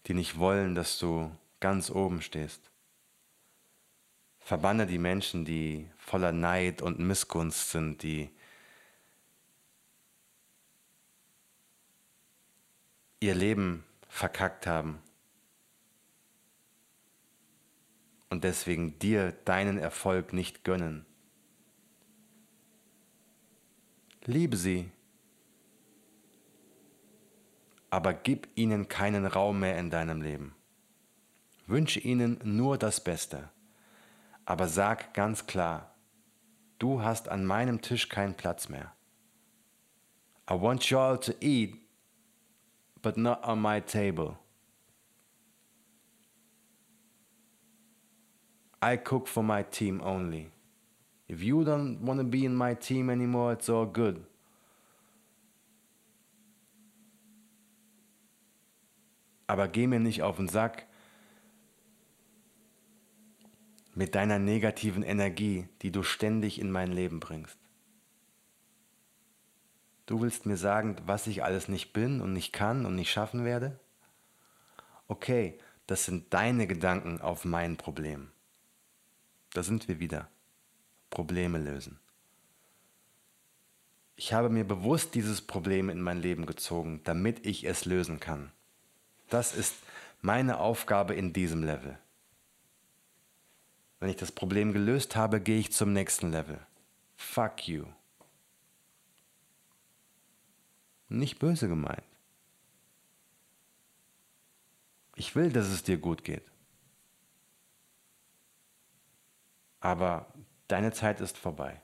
die 0.08 0.16
nicht 0.16 0.40
wollen, 0.40 0.74
dass 0.74 0.98
du 0.98 1.32
ganz 1.60 1.89
oben 1.89 2.22
stehst. 2.22 2.69
Verbanne 4.39 4.88
die 4.88 4.98
Menschen, 4.98 5.45
die 5.45 5.89
voller 5.98 6.32
Neid 6.32 6.82
und 6.82 7.00
Missgunst 7.00 7.72
sind, 7.72 8.02
die 8.02 8.30
ihr 13.19 13.36
Leben 13.36 13.84
verkackt 14.08 14.65
haben 14.65 15.00
und 18.30 18.43
deswegen 18.43 18.98
dir 19.00 19.34
deinen 19.45 19.78
Erfolg 19.78 20.34
nicht 20.34 20.63
gönnen. 20.63 21.06
Liebe 24.26 24.58
sie, 24.58 24.91
aber 27.89 28.13
gib 28.13 28.48
ihnen 28.56 28.88
keinen 28.88 29.26
Raum 29.26 29.60
mehr 29.60 29.78
in 29.78 29.89
deinem 29.89 30.22
Leben. 30.22 30.56
Wünsche 31.69 31.99
ihnen 31.99 32.39
nur 32.43 32.79
das 32.79 32.99
Beste, 33.03 33.47
aber 34.43 34.67
sag 34.67 35.13
ganz 35.13 35.45
klar, 35.45 35.93
du 36.79 37.03
hast 37.03 37.29
an 37.29 37.45
meinem 37.45 37.79
Tisch 37.82 38.10
keinen 38.10 38.34
Platz 38.34 38.69
mehr. 38.69 38.91
I 40.49 40.55
want 40.55 40.89
you 40.89 40.97
all 40.97 41.19
to 41.19 41.32
eat, 41.39 41.75
but 43.03 43.17
not 43.17 43.43
on 43.43 43.62
my 43.62 43.79
table. 43.82 44.36
I 48.82 48.97
cook 48.97 49.27
for 49.27 49.43
my 49.43 49.63
team 49.63 50.01
only. 50.01 50.49
If 51.27 51.43
you 51.43 51.63
don't 51.63 51.99
want 52.01 52.19
to 52.19 52.25
be 52.25 52.45
in 52.45 52.55
my 52.55 52.73
team 52.73 53.12
anymore, 53.12 53.53
it's 53.53 53.69
all 53.69 53.86
good. 53.86 54.25
Aber 59.45 59.67
geh 59.67 59.86
mir 59.86 59.99
nicht 59.99 60.23
auf 60.23 60.38
den 60.38 60.47
Sack 60.47 60.88
mit 63.93 64.15
deiner 64.15 64.39
negativen 64.39 65.04
Energie, 65.04 65.67
die 65.82 65.91
du 65.91 66.04
ständig 66.04 66.60
in 66.60 66.71
mein 66.71 66.91
Leben 66.91 67.19
bringst. 67.19 67.58
Du 70.06 70.21
willst 70.21 70.45
mir 70.45 70.58
sagen, 70.58 70.95
was 71.06 71.28
ich 71.28 71.43
alles 71.43 71.67
nicht 71.67 71.93
bin 71.93 72.21
und 72.21 72.34
nicht 72.34 72.52
kann 72.52 72.86
und 72.86 72.95
nicht 72.95 73.12
schaffen 73.12 73.45
werde? 73.45 73.80
Okay, 75.08 75.60
das 75.86 76.06
sind 76.06 76.34
deine 76.34 76.65
Gedanken 76.67 77.21
auf 77.21 77.45
mein 77.45 77.78
Problem. 77.78 78.32
Da 79.54 79.63
sind 79.63 79.88
wir 79.88 79.99
wieder. 79.99 80.30
Probleme 81.10 81.58
lösen. 81.58 81.99
Ich 84.15 84.34
habe 84.34 84.49
mir 84.49 84.65
bewusst 84.65 85.15
dieses 85.15 85.41
Problem 85.41 85.89
in 85.89 86.02
mein 86.02 86.21
Leben 86.21 86.45
gezogen, 86.45 87.02
damit 87.04 87.45
ich 87.45 87.65
es 87.65 87.86
lösen 87.86 88.19
kann. 88.19 88.52
Das 89.30 89.56
ist 89.56 89.75
meine 90.21 90.60
Aufgabe 90.60 91.15
in 91.15 91.34
diesem 91.34 91.63
Level. 91.63 91.97
Wenn 94.00 94.10
ich 94.10 94.16
das 94.16 94.32
Problem 94.32 94.74
gelöst 94.74 95.16
habe, 95.16 95.42
gehe 95.42 95.60
ich 95.60 95.72
zum 95.72 95.94
nächsten 95.94 96.32
Level. 96.32 96.60
Fuck 97.18 97.68
you. 97.68 97.86
Nicht 101.10 101.40
böse 101.40 101.68
gemeint. 101.68 102.04
Ich 105.16 105.36
will, 105.36 105.52
dass 105.52 105.68
es 105.68 105.84
dir 105.84 105.98
gut 105.98 106.24
geht. 106.24 106.50
Aber 109.82 110.28
Deine 110.70 110.94
Zeit 110.94 111.20
ist 111.20 111.36
vorbei. 111.36 111.82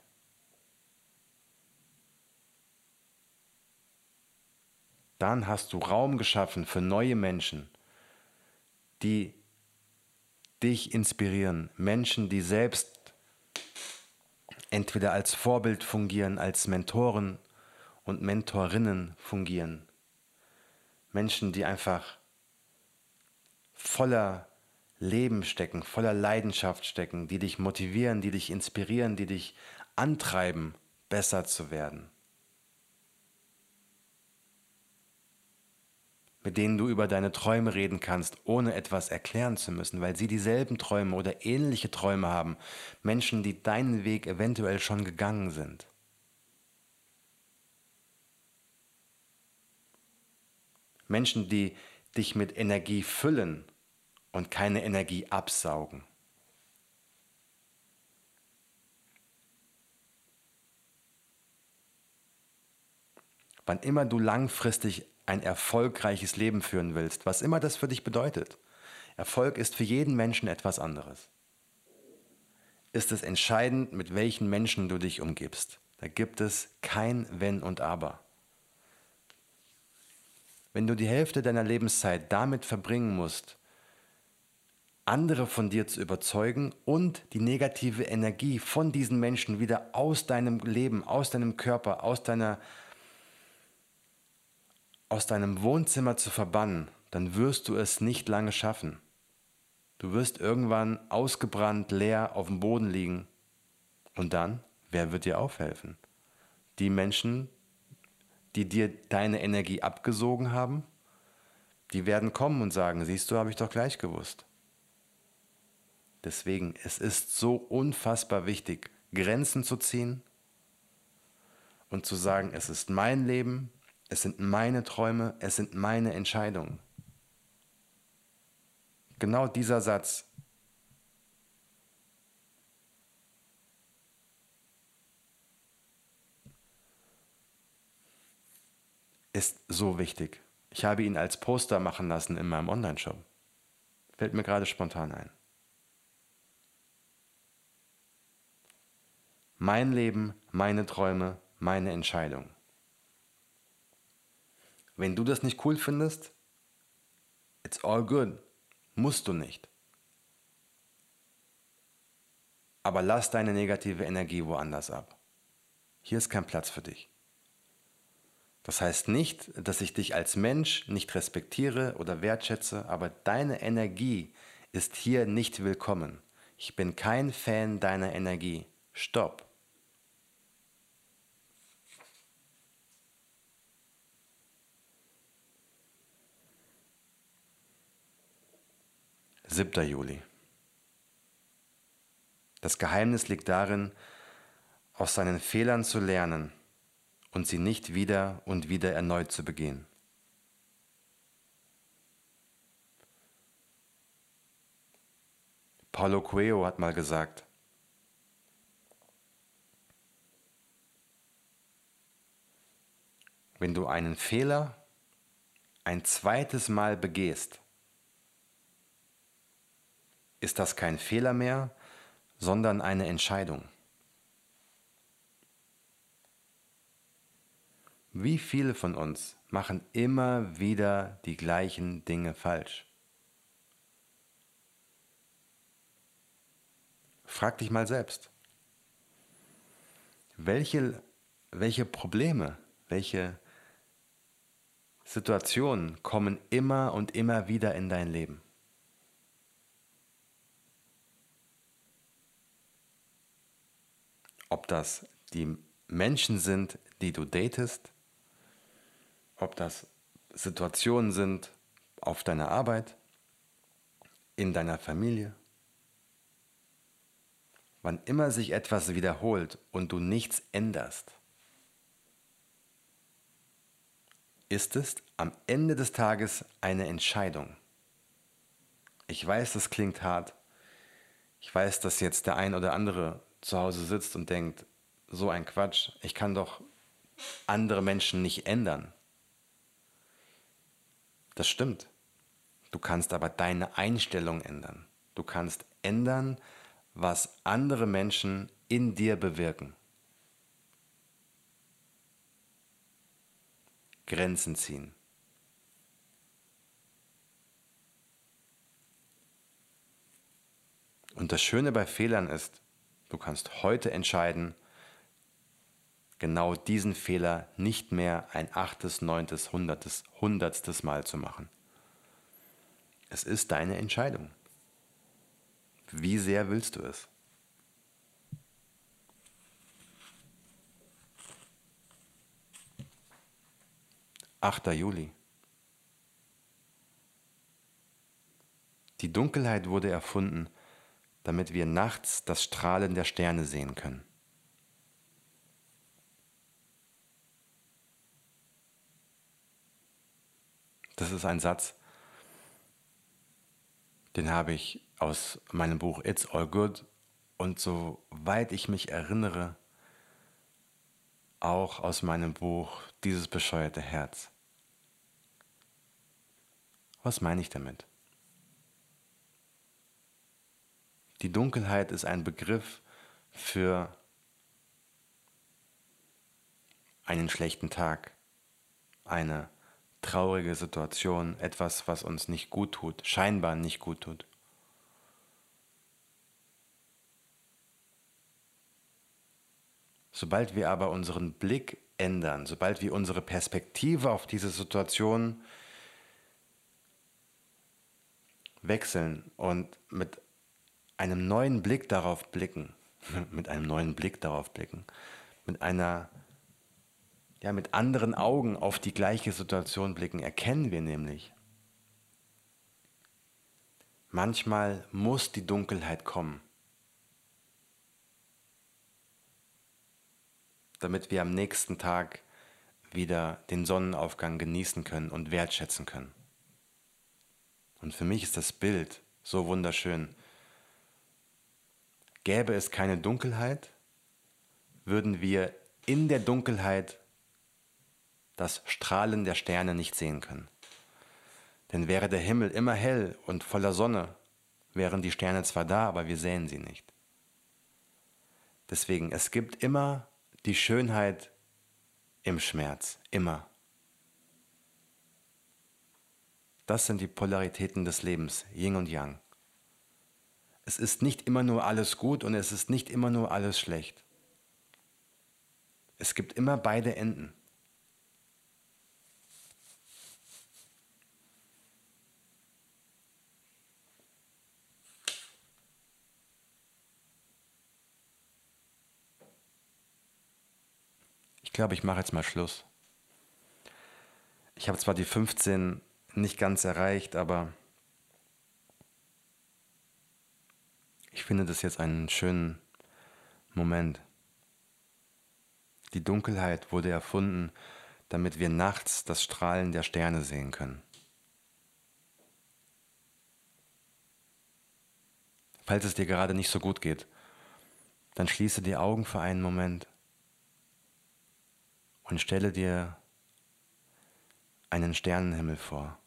Dann 5.18 5.48
hast 5.48 5.72
du 5.72 5.78
Raum 5.78 6.18
geschaffen 6.18 6.64
für 6.66 6.80
neue 6.80 7.16
Menschen, 7.16 7.68
die 9.02 9.34
dich 10.62 10.94
inspirieren. 10.94 11.70
Menschen, 11.76 12.28
die 12.28 12.40
selbst 12.40 13.14
entweder 14.70 15.12
als 15.12 15.34
Vorbild 15.34 15.84
fungieren, 15.84 16.38
als 16.38 16.66
Mentoren 16.66 17.38
und 18.04 18.22
Mentorinnen 18.22 19.14
fungieren. 19.18 19.86
Menschen, 21.12 21.52
die 21.52 21.64
einfach 21.64 22.18
voller 23.74 24.48
Leben 24.98 25.44
stecken, 25.44 25.82
voller 25.82 26.14
Leidenschaft 26.14 26.86
stecken, 26.86 27.28
die 27.28 27.38
dich 27.38 27.58
motivieren, 27.58 28.20
die 28.20 28.30
dich 28.30 28.50
inspirieren, 28.50 29.16
die 29.16 29.26
dich 29.26 29.54
antreiben, 29.94 30.74
besser 31.08 31.44
zu 31.44 31.70
werden. 31.70 32.08
Mit 36.46 36.58
denen 36.58 36.78
du 36.78 36.88
über 36.88 37.08
deine 37.08 37.32
Träume 37.32 37.74
reden 37.74 37.98
kannst, 37.98 38.36
ohne 38.44 38.74
etwas 38.74 39.08
erklären 39.08 39.56
zu 39.56 39.72
müssen, 39.72 40.00
weil 40.00 40.14
sie 40.14 40.28
dieselben 40.28 40.78
Träume 40.78 41.16
oder 41.16 41.44
ähnliche 41.44 41.90
Träume 41.90 42.28
haben. 42.28 42.56
Menschen, 43.02 43.42
die 43.42 43.64
deinen 43.64 44.04
Weg 44.04 44.28
eventuell 44.28 44.78
schon 44.78 45.04
gegangen 45.04 45.50
sind. 45.50 45.88
Menschen, 51.08 51.48
die 51.48 51.74
dich 52.16 52.36
mit 52.36 52.56
Energie 52.56 53.02
füllen 53.02 53.64
und 54.30 54.48
keine 54.48 54.84
Energie 54.84 55.26
absaugen. 55.28 56.04
Wann 63.64 63.80
immer 63.80 64.04
du 64.04 64.20
langfristig 64.20 65.08
ein 65.26 65.42
erfolgreiches 65.42 66.36
Leben 66.36 66.62
führen 66.62 66.94
willst, 66.94 67.26
was 67.26 67.42
immer 67.42 67.60
das 67.60 67.76
für 67.76 67.88
dich 67.88 68.04
bedeutet, 68.04 68.58
Erfolg 69.16 69.58
ist 69.58 69.74
für 69.74 69.84
jeden 69.84 70.14
Menschen 70.14 70.48
etwas 70.48 70.78
anderes. 70.78 71.28
Ist 72.92 73.12
es 73.12 73.22
entscheidend, 73.22 73.92
mit 73.92 74.14
welchen 74.14 74.48
Menschen 74.48 74.88
du 74.88 74.98
dich 74.98 75.20
umgibst. 75.20 75.80
Da 75.98 76.08
gibt 76.08 76.40
es 76.40 76.68
kein 76.82 77.26
Wenn 77.30 77.62
und 77.62 77.80
Aber. 77.80 78.20
Wenn 80.72 80.86
du 80.86 80.94
die 80.94 81.08
Hälfte 81.08 81.40
deiner 81.40 81.64
Lebenszeit 81.64 82.30
damit 82.30 82.66
verbringen 82.66 83.16
musst, 83.16 83.56
andere 85.06 85.46
von 85.46 85.70
dir 85.70 85.86
zu 85.86 86.00
überzeugen 86.02 86.74
und 86.84 87.22
die 87.32 87.40
negative 87.40 88.02
Energie 88.02 88.58
von 88.58 88.92
diesen 88.92 89.18
Menschen 89.18 89.60
wieder 89.60 89.90
aus 89.92 90.26
deinem 90.26 90.58
Leben, 90.58 91.04
aus 91.04 91.30
deinem 91.30 91.56
Körper, 91.56 92.04
aus 92.04 92.22
deiner 92.22 92.58
aus 95.08 95.26
deinem 95.26 95.62
Wohnzimmer 95.62 96.16
zu 96.16 96.30
verbannen, 96.30 96.90
dann 97.10 97.34
wirst 97.34 97.68
du 97.68 97.76
es 97.76 98.00
nicht 98.00 98.28
lange 98.28 98.52
schaffen. 98.52 98.98
Du 99.98 100.12
wirst 100.12 100.38
irgendwann 100.38 100.98
ausgebrannt, 101.10 101.90
leer 101.90 102.36
auf 102.36 102.48
dem 102.48 102.60
Boden 102.60 102.90
liegen. 102.90 103.26
Und 104.14 104.32
dann, 104.32 104.62
wer 104.90 105.12
wird 105.12 105.24
dir 105.24 105.38
aufhelfen? 105.38 105.96
Die 106.78 106.90
Menschen, 106.90 107.48
die 108.54 108.68
dir 108.68 108.88
deine 109.08 109.42
Energie 109.42 109.82
abgesogen 109.82 110.52
haben, 110.52 110.84
die 111.92 112.04
werden 112.06 112.32
kommen 112.32 112.62
und 112.62 112.72
sagen, 112.72 113.04
siehst 113.04 113.30
du, 113.30 113.36
habe 113.36 113.50
ich 113.50 113.56
doch 113.56 113.70
gleich 113.70 113.98
gewusst. 113.98 114.44
Deswegen, 116.24 116.74
es 116.82 116.98
ist 116.98 117.36
so 117.36 117.54
unfassbar 117.54 118.46
wichtig, 118.46 118.90
Grenzen 119.14 119.62
zu 119.62 119.76
ziehen 119.76 120.22
und 121.88 122.04
zu 122.04 122.16
sagen, 122.16 122.50
es 122.52 122.68
ist 122.68 122.90
mein 122.90 123.26
Leben, 123.26 123.70
es 124.08 124.22
sind 124.22 124.38
meine 124.38 124.82
Träume, 124.84 125.34
es 125.40 125.56
sind 125.56 125.74
meine 125.74 126.14
Entscheidungen. 126.14 126.78
Genau 129.18 129.48
dieser 129.48 129.80
Satz 129.80 130.28
ist 139.32 139.60
so 139.68 139.98
wichtig. 139.98 140.42
Ich 140.70 140.84
habe 140.84 141.02
ihn 141.02 141.16
als 141.16 141.38
Poster 141.40 141.80
machen 141.80 142.08
lassen 142.08 142.36
in 142.36 142.48
meinem 142.48 142.68
Online-Shop. 142.68 143.16
Fällt 144.16 144.34
mir 144.34 144.42
gerade 144.42 144.66
spontan 144.66 145.12
ein. 145.12 145.30
Mein 149.58 149.92
Leben, 149.92 150.34
meine 150.52 150.84
Träume, 150.84 151.40
meine 151.58 151.92
Entscheidung. 151.92 152.55
Wenn 154.96 155.16
du 155.16 155.24
das 155.24 155.42
nicht 155.42 155.64
cool 155.64 155.76
findest, 155.76 156.32
it's 157.64 157.82
all 157.84 158.04
good. 158.04 158.38
Musst 158.94 159.28
du 159.28 159.32
nicht. 159.32 159.68
aber 162.86 163.02
lass 163.02 163.32
deine 163.32 163.52
negative 163.52 164.04
Energie 164.04 164.44
woanders 164.44 164.92
ab. 164.92 165.18
Hier 166.02 166.18
ist 166.18 166.30
kein 166.30 166.46
Platz 166.46 166.70
für 166.70 166.82
dich. 166.82 167.10
Das 168.62 168.80
heißt 168.80 169.08
nicht, 169.08 169.50
dass 169.56 169.80
ich 169.80 169.92
dich 169.92 170.14
als 170.14 170.36
Mensch 170.36 170.86
nicht 170.86 171.12
respektiere 171.16 171.96
oder 171.98 172.22
wertschätze, 172.22 172.88
aber 172.88 173.08
deine 173.08 173.60
Energie 173.60 174.32
ist 174.70 174.94
hier 174.94 175.26
nicht 175.26 175.64
willkommen. 175.64 176.22
Ich 176.56 176.76
bin 176.76 176.94
kein 176.94 177.32
Fan 177.32 177.80
deiner 177.80 178.12
Energie. 178.14 178.66
Stopp. 178.92 179.45
Siebter 189.48 189.82
Juli. 189.82 190.22
Das 192.60 192.78
Geheimnis 192.78 193.28
liegt 193.28 193.48
darin, 193.48 193.92
aus 194.94 195.14
seinen 195.14 195.40
Fehlern 195.40 195.84
zu 195.84 196.00
lernen 196.00 196.52
und 197.30 197.46
sie 197.46 197.58
nicht 197.58 197.94
wieder 197.94 198.42
und 198.44 198.68
wieder 198.68 198.92
erneut 198.92 199.30
zu 199.30 199.44
begehen. 199.44 199.86
Paulo 205.92 206.20
Coelho 206.20 206.66
hat 206.66 206.78
mal 206.78 206.92
gesagt, 206.92 207.44
wenn 213.58 213.74
du 213.74 213.86
einen 213.86 214.16
Fehler 214.16 214.76
ein 215.84 216.04
zweites 216.04 216.68
Mal 216.68 216.96
begehst, 216.96 217.60
ist 220.40 220.58
das 220.58 220.76
kein 220.76 220.98
Fehler 220.98 221.32
mehr, 221.32 221.70
sondern 222.38 222.80
eine 222.80 223.06
Entscheidung. 223.06 223.68
Wie 228.12 228.38
viele 228.38 228.74
von 228.74 228.94
uns 228.94 229.36
machen 229.50 229.84
immer 229.92 230.58
wieder 230.58 231.20
die 231.26 231.36
gleichen 231.36 232.04
Dinge 232.04 232.34
falsch? 232.34 232.86
Frag 237.24 237.58
dich 237.58 237.70
mal 237.70 237.86
selbst. 237.86 238.30
Welche, 240.38 241.02
welche 241.50 241.84
Probleme, 241.84 242.56
welche 242.88 243.38
Situationen 245.04 246.02
kommen 246.02 246.38
immer 246.50 246.94
und 246.94 247.14
immer 247.14 247.48
wieder 247.48 247.74
in 247.74 247.88
dein 247.88 248.10
Leben? 248.10 248.40
Ob 254.48 254.68
das 254.68 255.06
die 255.32 255.56
Menschen 255.88 256.38
sind, 256.38 256.78
die 257.00 257.12
du 257.12 257.24
datest, 257.24 257.92
ob 259.36 259.56
das 259.56 259.86
Situationen 260.32 261.12
sind 261.12 261.50
auf 262.00 262.24
deiner 262.24 262.50
Arbeit, 262.50 262.96
in 264.36 264.52
deiner 264.52 264.78
Familie. 264.78 265.34
Wann 267.82 268.00
immer 268.04 268.30
sich 268.30 268.50
etwas 268.50 268.94
wiederholt 268.94 269.58
und 269.72 269.92
du 269.92 269.98
nichts 269.98 270.42
änderst, 270.52 271.12
ist 274.48 274.76
es 274.76 274.96
am 275.16 275.32
Ende 275.46 275.74
des 275.74 275.92
Tages 275.92 276.44
eine 276.60 276.86
Entscheidung. 276.86 277.56
Ich 279.08 279.24
weiß, 279.26 279.54
das 279.54 279.70
klingt 279.70 280.02
hart. 280.02 280.34
Ich 281.40 281.54
weiß, 281.54 281.80
dass 281.80 282.00
jetzt 282.00 282.26
der 282.26 282.36
ein 282.36 282.54
oder 282.54 282.72
andere 282.72 283.22
zu 283.40 283.58
Hause 283.58 283.84
sitzt 283.84 284.16
und 284.16 284.30
denkt, 284.30 284.64
so 285.08 285.30
ein 285.30 285.44
Quatsch, 285.44 285.90
ich 286.02 286.14
kann 286.14 286.34
doch 286.34 286.60
andere 287.46 287.82
Menschen 287.82 288.22
nicht 288.22 288.46
ändern. 288.46 288.92
Das 291.34 291.48
stimmt. 291.48 291.88
Du 292.70 292.78
kannst 292.78 293.12
aber 293.12 293.28
deine 293.28 293.78
Einstellung 293.78 294.40
ändern. 294.40 294.86
Du 295.14 295.22
kannst 295.22 295.64
ändern, 295.82 296.38
was 296.94 297.38
andere 297.44 297.86
Menschen 297.86 298.50
in 298.68 298.94
dir 298.94 299.16
bewirken. 299.16 299.74
Grenzen 304.06 304.56
ziehen. 304.56 304.94
Und 311.14 311.32
das 311.32 311.42
Schöne 311.42 311.72
bei 311.72 311.86
Fehlern 311.86 312.28
ist, 312.28 312.60
du 313.08 313.18
kannst 313.18 313.62
heute 313.62 313.90
entscheiden, 313.90 314.54
genau 316.18 316.54
diesen 316.54 316.94
Fehler 316.94 317.48
nicht 317.56 317.92
mehr 317.92 318.28
ein 318.32 318.48
achtes, 318.54 319.02
neuntes, 319.02 319.52
hundertes, 319.52 320.04
hundertstes 320.20 320.82
Mal 320.82 321.04
zu 321.04 321.16
machen. 321.16 321.48
Es 323.08 323.22
ist 323.24 323.52
deine 323.52 323.76
Entscheidung. 323.76 324.30
Wie 325.90 326.18
sehr 326.18 326.48
willst 326.48 326.76
du 326.76 326.82
es? 326.82 327.06
Achter 334.40 334.72
Juli. 334.72 335.12
Die 339.00 339.12
Dunkelheit 339.12 339.68
wurde 339.68 339.90
erfunden, 339.90 340.48
damit 341.26 341.52
wir 341.52 341.66
nachts 341.66 342.24
das 342.24 342.44
Strahlen 342.44 342.94
der 342.94 343.02
Sterne 343.02 343.44
sehen 343.44 343.74
können. 343.74 344.04
Das 350.94 351.10
ist 351.10 351.24
ein 351.24 351.40
Satz, 351.40 351.74
den 354.14 354.30
habe 354.30 354.52
ich 354.52 354.84
aus 355.00 355.40
meinem 355.50 355.80
Buch 355.80 356.04
It's 356.04 356.30
All 356.30 356.46
Good 356.46 356.84
und 357.38 357.58
soweit 357.58 358.52
ich 358.52 358.68
mich 358.68 358.92
erinnere, 358.92 359.56
auch 361.40 361.80
aus 361.80 362.04
meinem 362.04 362.34
Buch 362.34 362.82
Dieses 363.02 363.26
bescheuerte 363.26 363.80
Herz. 363.80 364.30
Was 367.02 367.20
meine 367.20 367.40
ich 367.40 367.50
damit? 367.50 367.84
Die 371.26 371.32
Dunkelheit 371.32 371.90
ist 371.90 372.04
ein 372.04 372.22
Begriff 372.22 372.80
für 373.32 373.92
einen 377.04 377.28
schlechten 377.28 377.68
Tag, 377.68 378.12
eine 379.04 379.48
traurige 380.02 380.54
Situation, 380.54 381.36
etwas, 381.40 381.88
was 381.88 382.04
uns 382.04 382.28
nicht 382.28 382.48
gut 382.50 382.70
tut, 382.70 383.04
scheinbar 383.04 383.56
nicht 383.56 383.80
gut 383.80 384.02
tut. 384.02 384.24
Sobald 390.12 390.54
wir 390.54 390.70
aber 390.70 390.90
unseren 390.90 391.32
Blick 391.32 391.78
ändern, 391.98 392.46
sobald 392.46 392.82
wir 392.82 392.92
unsere 392.92 393.20
Perspektive 393.20 394.12
auf 394.12 394.28
diese 394.28 394.50
Situation 394.50 395.40
wechseln 398.62 399.28
und 399.36 399.76
mit 399.90 400.20
einem 400.96 401.28
neuen 401.28 401.62
Blick 401.62 401.88
darauf 401.88 402.30
blicken, 402.30 402.74
mit 403.30 403.48
einem 403.48 403.66
neuen 403.66 403.94
Blick 403.94 404.20
darauf 404.20 404.52
blicken, 404.52 404.84
mit 405.44 405.62
einer 405.62 406.10
ja, 407.42 407.52
mit 407.52 407.74
anderen 407.74 408.14
Augen 408.14 408.56
auf 408.56 408.78
die 408.78 408.94
gleiche 408.94 409.32
Situation 409.32 409.94
blicken, 409.94 410.20
erkennen 410.20 410.70
wir 410.70 410.80
nämlich, 410.80 411.32
manchmal 414.10 414.86
muss 414.90 415.32
die 415.32 415.46
Dunkelheit 415.46 416.04
kommen, 416.04 416.40
damit 420.80 421.10
wir 421.10 421.22
am 421.22 421.30
nächsten 421.30 421.78
Tag 421.78 422.22
wieder 422.92 423.44
den 423.50 423.66
Sonnenaufgang 423.66 424.38
genießen 424.38 424.84
können 424.84 425.10
und 425.10 425.30
wertschätzen 425.30 425.86
können. 425.86 426.12
Und 427.80 427.94
für 427.94 428.04
mich 428.04 428.22
ist 428.22 428.36
das 428.36 428.52
Bild 428.52 429.02
so 429.22 429.46
wunderschön. 429.46 430.14
Gäbe 432.26 432.54
es 432.54 432.72
keine 432.72 432.98
Dunkelheit, 432.98 433.70
würden 434.84 435.20
wir 435.20 435.54
in 435.86 436.08
der 436.08 436.18
Dunkelheit 436.18 436.98
das 438.34 438.62
Strahlen 438.64 439.24
der 439.24 439.36
Sterne 439.36 439.76
nicht 439.76 439.94
sehen 439.94 440.20
können. 440.20 440.48
Denn 441.70 441.86
wäre 441.86 442.08
der 442.08 442.18
Himmel 442.18 442.50
immer 442.50 442.74
hell 442.74 443.16
und 443.26 443.44
voller 443.44 443.72
Sonne, 443.72 444.16
wären 444.74 445.02
die 445.02 445.12
Sterne 445.12 445.44
zwar 445.44 445.64
da, 445.64 445.86
aber 445.86 446.08
wir 446.08 446.16
sehen 446.16 446.48
sie 446.48 446.58
nicht. 446.58 446.92
Deswegen, 448.70 449.12
es 449.12 449.30
gibt 449.30 449.62
immer 449.62 450.08
die 450.46 450.56
Schönheit 450.56 451.30
im 452.24 452.40
Schmerz, 452.40 452.98
immer. 453.12 453.48
Das 456.66 456.86
sind 456.86 457.00
die 457.00 457.06
Polaritäten 457.06 457.84
des 457.84 458.02
Lebens, 458.02 458.46
Yin 458.52 458.74
und 458.74 458.88
Yang. 458.88 459.20
Es 460.68 460.80
ist 460.80 461.00
nicht 461.00 461.22
immer 461.28 461.44
nur 461.44 461.64
alles 461.64 461.96
gut 461.96 462.24
und 462.24 462.34
es 462.34 462.50
ist 462.50 462.70
nicht 462.70 462.90
immer 462.90 463.08
nur 463.08 463.30
alles 463.30 463.58
schlecht. 463.58 464.02
Es 465.98 466.16
gibt 466.16 466.32
immer 466.32 466.56
beide 466.56 466.96
Enden. 466.96 467.32
Ich 481.42 481.52
glaube, 481.52 481.74
ich 481.74 481.84
mache 481.84 482.00
jetzt 482.00 482.12
mal 482.12 482.24
Schluss. 482.24 482.64
Ich 484.56 484.68
habe 484.68 484.78
zwar 484.78 484.94
die 484.94 485.04
15 485.04 485.80
nicht 486.14 486.38
ganz 486.38 486.64
erreicht, 486.64 487.14
aber 487.14 487.52
ich 491.16 491.24
finde 491.24 491.46
das 491.46 491.62
jetzt 491.62 491.80
einen 491.80 492.10
schönen 492.10 492.60
Moment. 493.54 494.02
Die 495.94 496.04
Dunkelheit 496.04 496.70
wurde 496.72 496.90
erfunden, 496.90 497.52
damit 498.10 498.38
wir 498.38 498.50
nachts 498.50 499.02
das 499.02 499.22
Strahlen 499.22 499.72
der 499.72 499.82
Sterne 499.82 500.22
sehen 500.22 500.50
können. 500.50 500.82
Falls 505.64 505.86
es 505.86 505.94
dir 505.94 506.04
gerade 506.04 506.34
nicht 506.34 506.50
so 506.50 506.60
gut 506.60 506.82
geht, 506.82 507.06
dann 508.14 508.28
schließe 508.28 508.60
die 508.60 508.76
Augen 508.76 509.06
für 509.06 509.20
einen 509.20 509.40
Moment 509.40 509.88
und 512.04 512.20
stelle 512.20 512.52
dir 512.52 512.94
einen 514.68 514.92
Sternenhimmel 514.92 515.56
vor. 515.56 515.98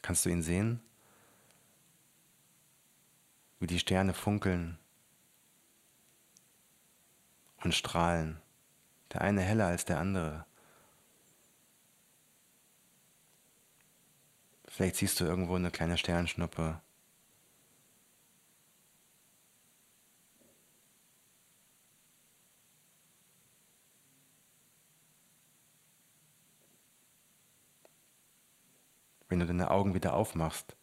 Kannst 0.00 0.24
du 0.24 0.30
ihn 0.30 0.42
sehen? 0.42 0.80
Wie 3.60 3.66
die 3.66 3.78
Sterne 3.78 4.14
funkeln 4.14 4.78
und 7.62 7.74
strahlen, 7.74 8.40
der 9.12 9.20
eine 9.20 9.42
heller 9.42 9.66
als 9.66 9.84
der 9.84 10.00
andere. 10.00 10.46
Vielleicht 14.66 14.96
siehst 14.96 15.20
du 15.20 15.24
irgendwo 15.24 15.54
eine 15.54 15.70
kleine 15.70 15.98
Sternschnuppe 15.98 16.80
wenn 29.30 29.38
du 29.38 29.46
deine 29.46 29.70
Augen 29.70 29.94
wieder 29.94 30.12
aufmachst, 30.12 30.76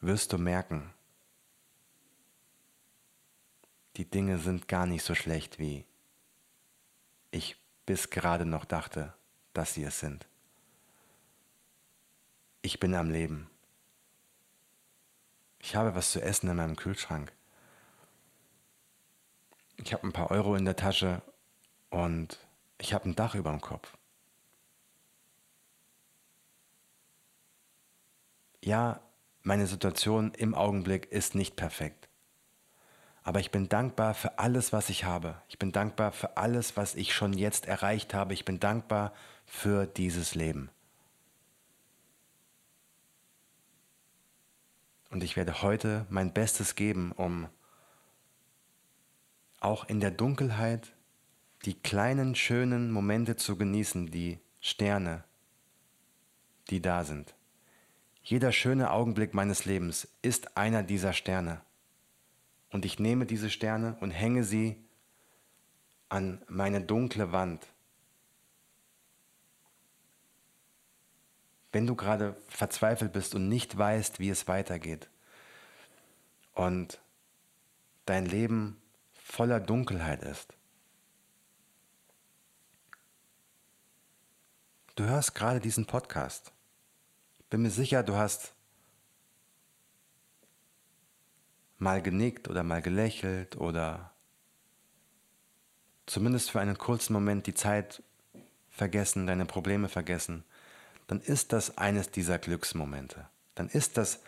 wirst 0.00 0.32
du 0.32 0.38
merken, 0.38 0.92
die 3.96 4.08
Dinge 4.08 4.38
sind 4.38 4.68
gar 4.68 4.86
nicht 4.86 5.04
so 5.04 5.14
schlecht, 5.14 5.58
wie 5.58 5.84
ich 7.30 7.56
bis 7.86 8.10
gerade 8.10 8.44
noch 8.46 8.64
dachte, 8.64 9.14
dass 9.52 9.74
sie 9.74 9.84
es 9.84 10.00
sind. 10.00 10.26
Ich 12.62 12.80
bin 12.80 12.94
am 12.94 13.10
Leben. 13.10 13.50
Ich 15.58 15.76
habe 15.76 15.94
was 15.94 16.12
zu 16.12 16.22
essen 16.22 16.48
in 16.48 16.56
meinem 16.56 16.76
Kühlschrank. 16.76 17.32
Ich 19.76 19.92
habe 19.92 20.06
ein 20.06 20.12
paar 20.12 20.30
Euro 20.30 20.54
in 20.56 20.64
der 20.64 20.76
Tasche 20.76 21.22
und 21.90 22.38
ich 22.78 22.94
habe 22.94 23.08
ein 23.08 23.16
Dach 23.16 23.34
über 23.34 23.50
dem 23.50 23.60
Kopf. 23.60 23.96
ja, 28.62 29.00
meine 29.50 29.66
Situation 29.66 30.32
im 30.36 30.54
Augenblick 30.54 31.10
ist 31.10 31.34
nicht 31.34 31.56
perfekt. 31.56 32.08
Aber 33.24 33.40
ich 33.40 33.50
bin 33.50 33.68
dankbar 33.68 34.14
für 34.14 34.38
alles, 34.38 34.72
was 34.72 34.88
ich 34.90 35.02
habe. 35.02 35.42
Ich 35.48 35.58
bin 35.58 35.72
dankbar 35.72 36.12
für 36.12 36.36
alles, 36.36 36.76
was 36.76 36.94
ich 36.94 37.12
schon 37.12 37.32
jetzt 37.32 37.66
erreicht 37.66 38.14
habe. 38.14 38.32
Ich 38.32 38.44
bin 38.44 38.60
dankbar 38.60 39.12
für 39.46 39.88
dieses 39.88 40.36
Leben. 40.36 40.70
Und 45.10 45.24
ich 45.24 45.36
werde 45.36 45.62
heute 45.62 46.06
mein 46.10 46.32
Bestes 46.32 46.76
geben, 46.76 47.10
um 47.10 47.48
auch 49.58 49.88
in 49.88 49.98
der 49.98 50.12
Dunkelheit 50.12 50.94
die 51.64 51.74
kleinen, 51.74 52.36
schönen 52.36 52.92
Momente 52.92 53.34
zu 53.34 53.56
genießen, 53.56 54.12
die 54.12 54.38
Sterne, 54.60 55.24
die 56.70 56.80
da 56.80 57.02
sind. 57.02 57.34
Jeder 58.22 58.52
schöne 58.52 58.90
Augenblick 58.90 59.34
meines 59.34 59.64
Lebens 59.64 60.08
ist 60.22 60.56
einer 60.56 60.82
dieser 60.82 61.12
Sterne. 61.12 61.60
Und 62.70 62.84
ich 62.84 62.98
nehme 62.98 63.26
diese 63.26 63.50
Sterne 63.50 63.96
und 64.00 64.10
hänge 64.10 64.44
sie 64.44 64.76
an 66.08 66.42
meine 66.48 66.80
dunkle 66.80 67.32
Wand. 67.32 67.66
Wenn 71.72 71.86
du 71.86 71.94
gerade 71.94 72.36
verzweifelt 72.48 73.12
bist 73.12 73.34
und 73.34 73.48
nicht 73.48 73.76
weißt, 73.76 74.18
wie 74.18 74.28
es 74.28 74.48
weitergeht 74.48 75.08
und 76.52 77.00
dein 78.06 78.26
Leben 78.26 78.82
voller 79.12 79.60
Dunkelheit 79.60 80.22
ist, 80.22 80.52
du 84.96 85.04
hörst 85.04 85.36
gerade 85.36 85.60
diesen 85.60 85.86
Podcast 85.86 86.52
bin 87.50 87.62
mir 87.62 87.70
sicher, 87.70 88.02
du 88.02 88.14
hast 88.14 88.54
mal 91.78 92.00
genickt 92.00 92.48
oder 92.48 92.62
mal 92.62 92.80
gelächelt 92.80 93.56
oder 93.56 94.12
zumindest 96.06 96.50
für 96.50 96.60
einen 96.60 96.78
kurzen 96.78 97.12
Moment 97.12 97.46
die 97.46 97.54
Zeit 97.54 98.02
vergessen, 98.70 99.26
deine 99.26 99.46
Probleme 99.46 99.88
vergessen, 99.88 100.44
dann 101.06 101.20
ist 101.20 101.52
das 101.52 101.76
eines 101.76 102.10
dieser 102.10 102.38
Glücksmomente. 102.38 103.28
Dann 103.56 103.68
ist 103.68 103.96
das 103.96 104.20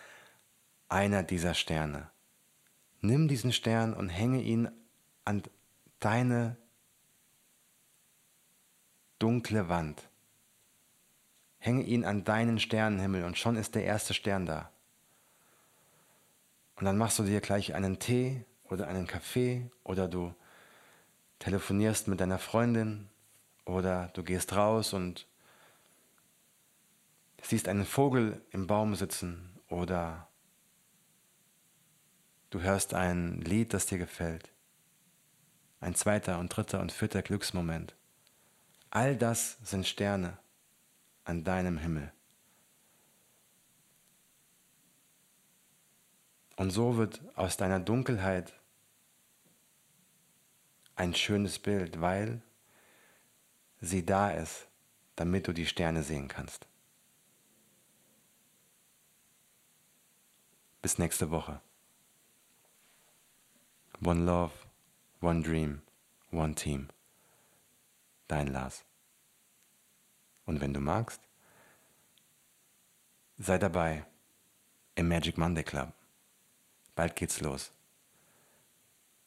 einer 0.88 1.22
dieser 1.22 1.54
Sterne. 1.54 2.10
Nimm 3.00 3.28
diesen 3.28 3.52
Stern 3.52 3.94
und 3.94 4.08
hänge 4.08 4.42
ihn 4.42 4.68
an 5.24 5.42
deine 6.00 6.56
dunkle 9.18 9.68
Wand. 9.68 10.08
Hänge 11.62 11.84
ihn 11.84 12.04
an 12.04 12.24
deinen 12.24 12.58
Sternenhimmel 12.58 13.22
und 13.22 13.38
schon 13.38 13.54
ist 13.54 13.76
der 13.76 13.84
erste 13.84 14.14
Stern 14.14 14.46
da. 14.46 14.72
Und 16.74 16.86
dann 16.86 16.98
machst 16.98 17.20
du 17.20 17.22
dir 17.22 17.40
gleich 17.40 17.72
einen 17.72 18.00
Tee 18.00 18.44
oder 18.64 18.88
einen 18.88 19.06
Kaffee 19.06 19.70
oder 19.84 20.08
du 20.08 20.34
telefonierst 21.38 22.08
mit 22.08 22.18
deiner 22.18 22.40
Freundin 22.40 23.08
oder 23.64 24.10
du 24.14 24.24
gehst 24.24 24.56
raus 24.56 24.92
und 24.92 25.28
siehst 27.40 27.68
einen 27.68 27.86
Vogel 27.86 28.42
im 28.50 28.66
Baum 28.66 28.96
sitzen 28.96 29.56
oder 29.68 30.26
du 32.50 32.60
hörst 32.60 32.92
ein 32.92 33.40
Lied, 33.40 33.72
das 33.72 33.86
dir 33.86 33.98
gefällt. 33.98 34.50
Ein 35.78 35.94
zweiter 35.94 36.40
und 36.40 36.48
dritter 36.48 36.80
und 36.80 36.90
vierter 36.90 37.22
Glücksmoment. 37.22 37.94
All 38.90 39.14
das 39.14 39.58
sind 39.62 39.86
Sterne 39.86 40.41
an 41.24 41.44
deinem 41.44 41.78
Himmel. 41.78 42.12
Und 46.56 46.70
so 46.70 46.96
wird 46.96 47.20
aus 47.36 47.56
deiner 47.56 47.80
Dunkelheit 47.80 48.52
ein 50.94 51.14
schönes 51.14 51.58
Bild, 51.58 52.00
weil 52.00 52.42
sie 53.80 54.04
da 54.04 54.30
ist, 54.30 54.68
damit 55.16 55.48
du 55.48 55.52
die 55.52 55.66
Sterne 55.66 56.02
sehen 56.02 56.28
kannst. 56.28 56.68
Bis 60.80 60.98
nächste 60.98 61.30
Woche. 61.30 61.60
One 64.04 64.24
Love, 64.24 64.52
One 65.20 65.42
Dream, 65.42 65.82
One 66.32 66.54
Team. 66.54 66.88
Dein 68.26 68.48
Lars. 68.48 68.84
Und 70.44 70.60
wenn 70.60 70.74
du 70.74 70.80
magst, 70.80 71.20
sei 73.38 73.58
dabei 73.58 74.04
im 74.94 75.08
Magic 75.08 75.38
Monday 75.38 75.64
Club. 75.64 75.92
Bald 76.94 77.16
geht's 77.16 77.40
los. 77.40 77.72